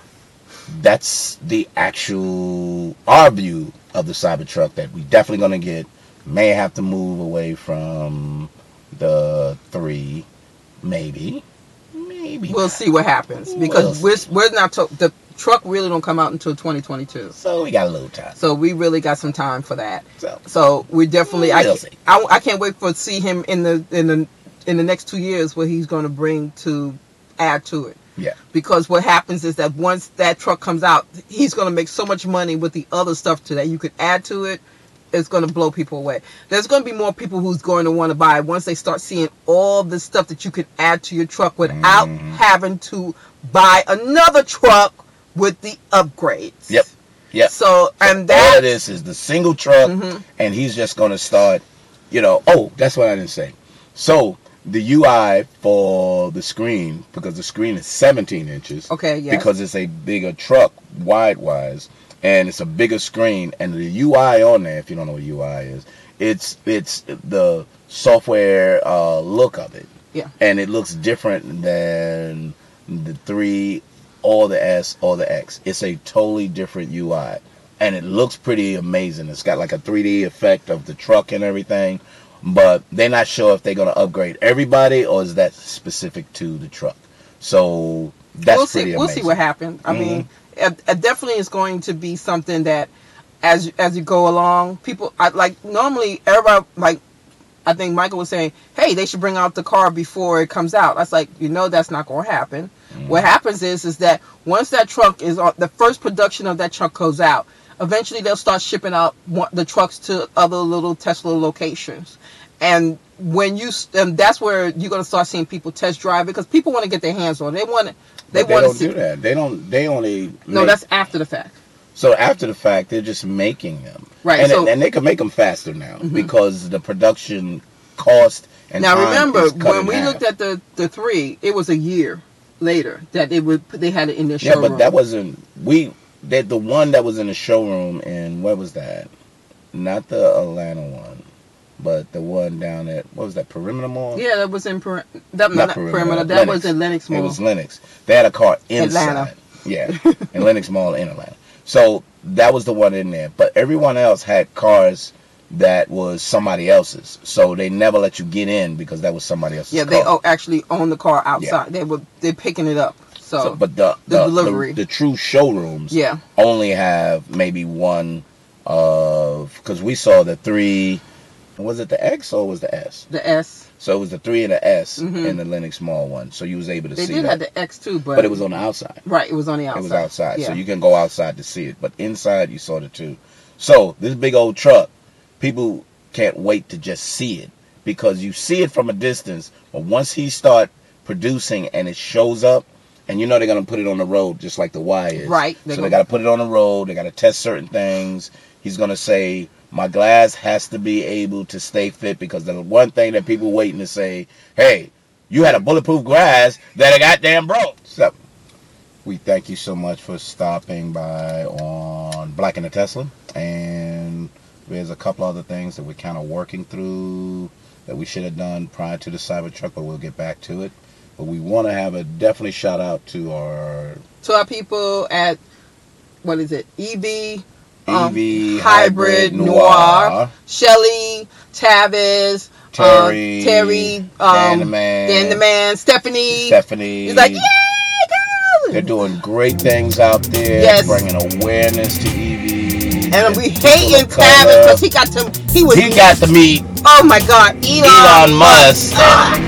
that's 0.81 1.37
the 1.37 1.69
actual 1.77 2.97
our 3.09 3.31
view 3.31 3.73
of 3.95 4.07
the 4.07 4.13
Cybertruck 4.15 4.75
that 4.75 4.93
we 4.93 5.03
definitely 5.03 5.39
gonna 5.39 5.59
get. 5.59 5.87
May 6.27 6.49
have 6.49 6.75
to 6.75 6.83
move 6.83 7.21
away 7.21 7.55
from 7.55 8.51
the 8.99 9.59
three, 9.71 10.27
maybe, 10.83 11.45
maybe. 11.95 12.53
We'll 12.53 12.65
not. 12.65 12.71
see 12.71 12.91
what 12.91 13.07
happens 13.07 13.55
because 13.55 14.03
We'll 14.03 14.03
we're 14.03 14.17
we're 14.31 14.51
not 14.53 14.73
to, 14.75 14.89
the 14.99 15.13
truck 15.37 15.63
really 15.65 15.89
don't 15.89 16.03
come 16.03 16.19
out 16.19 16.33
until 16.33 16.53
2022. 16.57 17.33
So 17.33 17.63
we 17.65 17.71
got 17.71 17.87
a 17.87 17.91
little 17.91 18.09
time. 18.09 18.35
So 18.35 18.55
we 18.55 18.73
really 18.73 19.01
got 19.01 19.19
some 19.19 19.33
time 19.33 19.63
for 19.63 19.77
that. 19.77 20.05
So 20.19 20.41
So 20.47 20.87
we 20.91 21.07
definitely 21.07 21.53
I, 21.53 21.63
We'll 21.63 21.77
see. 21.77 21.89
I, 22.07 22.25
I 22.31 22.39
can't 22.41 22.61
wait 22.61 22.77
for 22.77 22.93
see 22.95 23.21
him 23.21 23.45
in 23.49 23.63
the 23.63 23.85
in 23.91 24.07
the 24.07 24.27
in 24.67 24.77
the 24.77 24.83
next 24.83 25.09
two 25.09 25.19
years 25.19 25.55
what 25.55 25.69
he's 25.69 25.87
going 25.87 26.03
to 26.05 26.09
bring 26.09 26.51
to 26.57 26.99
add 27.39 27.65
to 27.67 27.87
it. 27.87 27.97
Yeah. 28.19 28.33
Because 28.53 28.89
what 28.89 29.05
happens 29.05 29.45
is 29.45 29.57
that 29.57 29.75
once 29.75 30.09
that 30.17 30.39
truck 30.39 30.59
comes 30.61 30.83
out, 30.83 31.07
he's 31.29 31.53
going 31.55 31.67
to 31.67 31.71
make 31.75 31.89
so 31.89 32.07
much 32.07 32.27
money 32.27 32.57
with 32.57 32.73
the 32.73 32.87
other 32.91 33.15
stuff 33.15 33.45
to 33.45 33.57
that 33.57 33.69
you 33.69 33.79
could 33.79 33.93
add 33.99 34.25
to 34.27 34.45
it. 34.45 34.61
It's 35.13 35.29
going 35.29 35.47
to 35.47 35.53
blow 35.53 35.71
people 35.71 35.99
away. 35.99 36.21
There's 36.49 36.67
going 36.67 36.83
to 36.83 36.91
be 36.91 36.97
more 36.97 37.13
people 37.13 37.39
who's 37.41 37.63
going 37.63 37.85
to 37.85 37.93
want 37.93 38.11
to 38.11 38.15
buy 38.17 38.41
once 38.41 38.65
they 38.65 38.75
start 38.75 39.01
seeing 39.01 39.29
all 39.47 39.85
the 39.85 40.01
stuff 40.01 40.29
that 40.29 40.45
you 40.45 40.51
could 40.51 40.67
add 40.79 41.05
to 41.05 41.15
your 41.15 41.27
truck 41.27 41.59
without 41.59 42.09
Mhm. 42.09 42.33
having 42.37 42.79
to 42.91 43.15
buy 43.53 43.85
another 43.87 44.43
truck 44.43 45.06
with 45.37 45.61
the 45.61 45.77
upgrades. 45.93 46.69
Yep. 46.71 46.87
Yep. 47.33 47.51
So 47.51 47.91
and 48.01 48.21
all 48.21 48.27
that 48.27 48.57
of 48.59 48.63
this 48.63 48.89
is 48.89 49.03
the 49.03 49.15
single 49.15 49.55
truck, 49.55 49.91
Mhm. 49.91 50.23
and 50.39 50.55
he's 50.55 50.75
just 50.75 50.97
gonna 50.97 51.19
start. 51.19 51.63
You 52.11 52.23
know. 52.23 52.43
Oh, 52.47 52.73
that's 52.77 52.97
what 52.97 53.09
I 53.09 53.15
didn't 53.17 53.31
say. 53.31 53.53
So 53.95 54.39
the 54.65 54.81
UI 54.95 55.45
for 55.61 56.31
the 56.33 56.43
screen 56.43 57.05
because 57.13 57.37
the 57.37 57.43
screen 57.43 57.77
is 57.77 57.87
17 57.87 58.49
inches. 58.49 58.91
Okay, 58.91 59.19
yes. 59.19 59.37
Because 59.37 59.61
it's 59.61 59.75
a 59.75 59.87
bigger 59.87 60.33
truck, 60.33 60.73
wide 60.99 61.37
wise, 61.39 61.89
and 62.23 62.49
it's 62.49 62.61
a 62.61 62.67
bigger 62.67 62.99
screen, 62.99 63.55
and 63.61 63.75
the 63.75 64.01
UI 64.03 64.43
on 64.43 64.63
there. 64.65 64.79
If 64.79 64.89
you 64.91 64.97
don't 64.97 65.07
know 65.07 65.13
what 65.15 65.23
UI 65.23 65.67
is, 65.67 65.85
it's 66.19 66.57
it's 66.65 67.03
the 67.29 67.67
software 67.89 68.81
uh, 68.87 69.19
look 69.21 69.59
of 69.59 69.75
it. 69.75 69.87
Yeah. 70.13 70.29
And 70.41 70.59
it 70.59 70.69
looks 70.69 70.95
different 70.95 71.61
than 71.63 72.55
the 72.89 73.15
three 73.27 73.83
or 74.23 74.49
the 74.49 74.63
S 74.63 74.97
or 75.01 75.17
the 75.17 75.31
X. 75.31 75.61
It's 75.65 75.83
a 75.83 75.97
totally 75.97 76.49
different 76.49 76.93
UI. 76.93 77.37
And 77.79 77.95
it 77.95 78.05
looks 78.05 78.37
pretty 78.37 78.75
amazing. 78.75 79.29
It's 79.29 79.43
got 79.43 79.59
like 79.59 79.73
a 79.73 79.79
3D 79.79 80.25
effect 80.25 80.71
of 80.71 80.87
the 80.87 80.95
truck 80.95 81.33
and 81.33 81.45
everything. 81.45 82.01
But 82.43 82.83
they're 82.93 83.09
not 83.09 83.27
sure 83.27 83.55
if 83.55 83.63
they're 83.63 83.75
going 83.75 83.89
to 83.89 83.99
upgrade 83.99 84.39
everybody 84.41 85.05
or 85.05 85.23
is 85.23 85.35
that 85.35 85.53
specific 85.55 86.33
to 86.35 86.59
the 86.59 86.69
truck. 86.69 86.97
So 87.41 88.13
that's 88.35 88.57
we'll 88.59 88.67
pretty 88.67 88.93
see. 88.93 88.97
We'll 88.97 89.09
see 89.09 89.23
what 89.23 89.37
happens. 89.37 89.81
I 89.85 89.93
Mhm. 89.95 89.99
mean, 89.99 90.29
it, 90.57 90.83
it 90.87 91.01
definitely 91.01 91.39
is 91.39 91.49
going 91.49 91.81
to 91.83 91.93
be 91.95 92.17
something 92.17 92.65
that, 92.65 92.89
as 93.43 93.71
as 93.79 93.97
you 93.97 94.03
go 94.03 94.29
along, 94.29 94.79
people 94.79 95.13
I, 95.19 95.29
like 95.31 95.63
normally 95.65 96.21
everybody 96.27 96.65
like. 96.77 97.01
I 97.67 97.75
think 97.75 97.95
Michael 97.95 98.19
was 98.19 98.29
saying, 98.29 98.53
"Hey, 98.77 98.95
they 98.95 99.07
should 99.07 99.21
bring 99.21 99.37
out 99.37 99.55
the 99.55 99.63
car 99.65 99.91
before 99.91 100.41
it 100.41 100.49
comes 100.49 100.73
out." 100.73 100.97
I 100.97 101.01
was 101.01 101.13
like, 101.13 101.29
"You 101.41 101.49
know, 101.49 101.69
that's 101.69 101.91
not 101.91 102.07
going 102.07 102.25
to 102.25 102.31
happen." 102.31 102.71
Mm-hmm. 102.95 103.09
What 103.09 103.25
happens 103.25 103.63
is, 103.63 103.85
is 103.85 103.99
that 103.99 104.21
once 104.45 104.71
that 104.71 104.89
truck 104.89 105.21
is 105.23 105.39
on, 105.39 105.53
the 105.59 105.69
first 105.69 106.01
production 106.01 106.47
of 106.47 106.59
that 106.59 106.73
truck 106.73 106.95
goes 106.95 107.21
out, 107.21 107.47
eventually 107.81 108.21
they'll 108.21 108.37
start 108.37 108.63
shipping 108.63 108.95
out 108.95 109.17
the 109.53 109.65
trucks 109.65 109.99
to 110.01 110.29
other 110.37 110.57
little 110.59 110.95
Tesla 110.95 111.33
locations, 111.33 112.17
and 112.61 112.99
when 113.19 113.57
you, 113.57 113.71
and 113.95 114.17
that's 114.17 114.41
where 114.41 114.69
you're 114.69 114.91
going 114.91 115.01
to 115.01 115.05
start 115.05 115.27
seeing 115.27 115.47
people 115.47 115.73
test 115.73 116.01
drive 116.01 116.27
it 116.27 116.27
because 116.29 116.47
people 116.47 116.73
want 116.73 116.85
to 116.85 116.91
get 116.91 117.01
their 117.03 117.15
hands 117.15 117.41
on. 117.41 117.55
it. 117.57 117.59
They 117.59 117.65
want 117.71 117.87
they 118.31 118.43
they 118.43 118.53
want 118.53 118.63
to 118.65 118.69
don't 118.69 118.75
see. 118.77 118.89
do 118.89 118.95
that. 118.95 119.23
They 119.23 119.35
don't. 119.35 119.71
They 119.71 119.89
only. 119.89 120.33
No, 120.47 120.61
make- 120.61 120.69
that's 120.69 120.87
after 120.91 121.19
the 121.19 121.27
fact. 121.27 121.55
So 121.97 122.15
after 122.15 122.47
the 122.47 122.55
fact, 122.55 122.91
they're 122.91 123.01
just 123.03 123.25
making 123.25 123.83
them. 123.83 124.07
Right, 124.23 124.41
And, 124.41 124.51
so- 124.51 124.69
and 124.69 124.81
they 124.81 124.91
can 124.93 125.03
make 125.03 125.19
them 125.19 125.31
faster 125.31 125.73
now 125.75 125.97
Mhm. 125.99 126.13
because 126.13 126.69
the 126.69 126.79
production 126.79 127.63
cost 127.97 128.47
and 128.71 128.83
now 128.83 128.99
remember 128.99 129.49
when 129.51 129.87
we 129.87 129.95
half. 129.95 130.05
looked 130.07 130.23
at 130.23 130.39
the 130.39 130.61
the 130.77 130.89
three, 130.89 131.39
it 131.41 131.55
was 131.55 131.69
a 131.71 131.77
year 131.77 132.21
later 132.61 133.01
that 133.13 133.31
they 133.31 133.41
would 133.41 133.67
they 133.71 133.91
had 133.91 134.09
it 134.11 134.17
in 134.17 134.29
the 134.29 134.39
showroom. 134.39 134.63
Yeah, 134.63 134.69
but 134.69 134.79
that 134.79 134.93
wasn't 134.93 135.43
we. 135.65 135.93
That 136.25 136.49
the 136.49 136.57
one 136.57 136.91
that 136.91 137.05
was 137.05 137.19
in 137.19 137.29
the 137.29 137.35
showroom 137.35 138.01
and 138.05 138.43
what 138.43 138.59
was 138.59 138.73
that? 138.73 139.09
Not 139.73 140.09
the 140.09 140.37
Atlanta 140.37 140.81
one, 140.83 141.23
but 141.79 142.11
the 142.13 142.21
one 142.21 142.59
down 142.59 142.89
at 142.89 143.07
what 143.15 143.25
was 143.27 143.35
that 143.35 143.49
Perimeter 143.49 143.89
Mall? 143.89 144.19
yeah, 144.21 144.37
that 144.37 144.51
was 144.51 144.67
in 144.67 144.81
per, 144.81 145.05
that 145.35 145.51
Not 145.51 145.55
not 145.55 145.69
Perimeter, 145.71 145.93
perimeter. 145.99 146.25
That 146.25 146.47
was 146.49 146.65
in 146.65 146.79
Lenox 146.79 147.09
It 147.09 147.21
was 147.21 147.41
Lenox. 147.41 147.81
They 148.07 148.17
had 148.17 148.27
a 148.27 148.31
car 148.33 148.59
inside. 148.69 149.09
Atlanta. 149.11 149.35
Yeah, 149.65 149.97
in 150.35 150.43
Lenox 150.43 150.69
Mall 150.69 150.95
in 150.95 151.09
Atlanta. 151.09 151.35
So 151.67 152.03
that 152.25 152.55
was 152.55 152.65
the 152.65 152.73
one 152.73 152.95
in 152.95 153.11
there. 153.11 153.31
But 153.37 153.57
everyone 153.57 153.97
else 153.97 154.23
had 154.23 154.55
cars 154.55 155.13
that 155.53 155.91
was 155.91 156.23
somebody 156.23 156.71
else's. 156.71 157.19
So 157.23 157.55
they 157.55 157.69
never 157.69 157.99
let 157.99 158.19
you 158.19 158.25
get 158.25 158.49
in 158.49 158.77
because 158.77 159.03
that 159.03 159.13
was 159.13 159.25
somebody 159.25 159.59
else's 159.59 159.75
yeah, 159.75 159.85
they 159.85 160.03
oh, 160.05 160.21
actually 160.25 160.65
own 160.71 160.91
the 160.91 160.97
car 160.97 161.23
outside. 161.27 161.67
Yeah. 161.67 161.71
They 161.71 161.85
were 161.85 162.01
they 162.21 162.33
picking 162.33 162.67
it 162.67 162.79
up. 162.79 162.97
So, 163.19 163.43
So, 163.43 163.57
but 163.57 163.75
the 163.77 163.97
the 164.07 164.19
the, 164.19 164.25
delivery. 164.27 164.73
the, 164.73 164.83
the 164.83 164.87
true 164.87 165.17
showrooms 165.17 165.93
yeah, 165.93 166.19
only 166.39 166.71
have 166.71 167.29
maybe 167.35 167.65
one 167.65 168.23
of 168.65 169.53
because 169.57 169.83
we 169.83 169.95
saw 169.95 170.23
the 170.23 170.37
three. 170.37 171.01
Was 171.59 171.81
it 171.81 171.89
the 171.89 172.05
X 172.05 172.33
or 172.33 172.47
was 172.47 172.61
the 172.61 172.73
S? 172.75 173.07
the 173.11 173.27
S. 173.27 173.66
So 173.79 173.95
it 173.95 173.99
was 174.01 174.11
the 174.11 174.19
three 174.19 174.43
and 174.45 174.53
the 174.53 174.67
S 174.67 174.99
Mhm. 174.99 175.27
in 175.27 175.37
the 175.37 175.45
Lenox 175.45 175.81
Mall 175.81 176.09
one. 176.09 176.33
So 176.33 176.45
you 176.45 176.57
was 176.57 176.69
able 176.69 176.89
to 176.89 176.95
They 176.95 177.07
see 177.07 177.15
did 177.15 177.25
that, 177.25 177.31
have 177.31 177.39
the 177.41 177.59
X 177.59 177.79
too, 177.79 177.99
but, 177.99 178.17
but 178.17 178.25
it 178.25 178.31
was 178.31 178.41
on 178.41 178.51
the 178.53 178.57
outside. 178.57 179.01
right. 179.07 179.29
It 179.31 179.35
was 179.35 179.49
on 179.49 179.59
the 179.59 179.67
outside. 179.67 179.81
It 179.81 179.83
was 179.83 179.93
outside, 179.93 180.39
Yeah. 180.39 180.47
so 180.49 180.53
you 180.55 180.65
can 180.65 180.81
go 180.81 180.95
outside 180.95 181.37
to 181.37 181.43
see 181.43 181.67
it. 181.67 181.77
But 181.81 181.93
inside, 181.99 182.51
you 182.51 182.59
saw 182.59 182.81
the 182.81 182.89
two. 182.89 183.17
So 183.59 183.95
this 184.01 184.15
big 184.15 184.35
old 184.35 184.57
truck 184.57 184.89
people 185.41 185.85
can't 186.13 186.39
wait 186.39 186.69
to 186.71 186.79
just 186.79 187.05
see 187.05 187.41
it 187.41 187.51
because 187.85 188.23
you 188.23 188.33
see 188.33 188.63
it 188.63 188.71
from 188.73 188.89
a 188.89 188.93
distance, 188.95 189.51
but 189.73 189.83
once 189.83 190.13
he 190.13 190.31
start 190.31 190.71
producing 191.05 191.69
and 191.69 191.89
it 191.89 191.97
shows 191.97 192.43
up, 192.45 192.65
and 193.09 193.21
you 193.21 193.27
know 193.27 193.39
they're 193.39 193.47
gonna 193.47 193.63
put 193.63 193.79
it 193.79 193.87
on 193.87 193.99
the 193.99 194.05
road 194.05 194.41
just 194.41 194.59
like 194.59 194.73
the 194.73 194.81
Y 194.81 195.09
is. 195.11 195.29
Right. 195.29 195.57
So 195.69 195.81
they 195.81 195.89
got 195.91 195.99
to 195.99 196.05
put 196.05 196.21
it 196.21 196.27
on 196.27 196.41
the 196.41 196.47
road. 196.47 196.89
They 196.89 196.95
got 196.95 197.05
to 197.05 197.13
test 197.13 197.39
certain 197.39 197.69
things. 197.69 198.31
He's 198.63 198.77
gonna 198.77 198.97
say 198.97 199.49
my 199.77 199.89
glass 199.89 200.35
has 200.35 200.69
to 200.69 200.79
be 200.79 201.05
able 201.05 201.45
to 201.45 201.61
stay 201.61 201.91
fit 201.91 202.19
because 202.19 202.47
the 202.47 202.63
one 202.63 202.91
thing 202.91 203.13
that 203.13 203.27
people 203.27 203.53
waiting 203.53 203.79
to 203.79 203.87
say, 203.87 204.27
hey, 204.57 204.91
you 205.29 205.45
had 205.45 205.55
a 205.55 205.61
bulletproof 205.61 206.03
glass 206.03 206.59
that 206.77 206.95
I 206.95 206.99
goddamn 206.99 207.47
broke. 207.47 207.77
So 207.85 208.15
we 209.05 209.19
thank 209.19 209.51
you 209.51 209.57
so 209.57 209.77
much 209.77 210.01
for 210.01 210.17
stopping 210.17 210.93
by 210.93 211.45
on 211.45 212.31
Black 212.33 212.57
and 212.57 212.65
the 212.65 212.71
Tesla, 212.71 213.07
and 213.35 214.31
there's 214.67 214.89
a 214.89 214.97
couple 214.97 215.27
other 215.27 215.43
things 215.43 215.77
that 215.77 215.83
we're 215.83 215.93
kind 215.93 216.17
of 216.17 216.25
working 216.25 216.65
through 216.65 217.51
that 217.85 217.97
we 217.97 218.07
should 218.07 218.25
have 218.25 218.37
done 218.37 218.69
prior 218.69 218.97
to 218.97 219.11
the 219.11 219.19
Cybertruck, 219.19 219.75
but 219.75 219.83
we'll 219.83 219.99
get 219.99 220.17
back 220.17 220.41
to 220.43 220.63
it. 220.63 220.73
But 221.19 221.25
we 221.25 221.39
want 221.39 221.69
to 221.69 221.73
have 221.75 221.95
a 221.95 222.03
definitely 222.03 222.53
shout 222.53 222.81
out 222.81 223.05
to 223.09 223.33
our 223.33 223.99
to 224.23 224.33
our 224.33 224.47
people 224.47 225.07
at 225.11 225.39
what 226.23 226.39
is 226.39 226.51
it? 226.51 226.67
EV 226.79 227.45
um, 227.89 228.15
Hybrid 228.61 229.35
Noir, 229.35 230.31
Shelly, 230.47 231.29
Tavis, 231.53 232.49
Terry, 232.73 233.41
uh, 233.43 233.45
Terry, 233.45 233.97
um, 234.21 234.35
Dan 234.35 234.59
the 234.61 234.65
Man, 234.67 235.09
Dan 235.09 235.31
the 235.31 235.37
Man, 235.37 235.77
Stephanie. 235.77 236.47
Stephanie. 236.49 237.07
He's 237.07 237.15
like, 237.17 237.31
yay, 237.33 237.39
girl! 237.39 238.73
They're 238.73 238.83
doing 238.83 239.19
great 239.21 239.61
things 239.61 239.99
out 240.01 240.23
there, 240.25 240.63
Yes. 240.63 240.87
bringing 240.87 241.15
awareness 241.43 241.99
to 241.99 242.09
EV. 242.09 243.15
And 243.15 243.37
we 243.37 243.51
people 243.51 243.69
hating. 243.71 244.07
Tavis 244.07 244.65
because 244.65 244.81
he 244.81 244.91
got 244.91 245.07
to. 245.13 245.43
He 245.53 245.63
was. 245.63 245.77
He 245.77 245.91
got 245.95 246.17
to 246.19 246.27
meet 246.27 246.65
Oh 246.85 247.05
my 247.05 247.21
God, 247.21 247.55
Elon. 247.65 247.85
Elon 247.85 248.35
Musk. 248.39 248.93
Ah, 248.97 249.39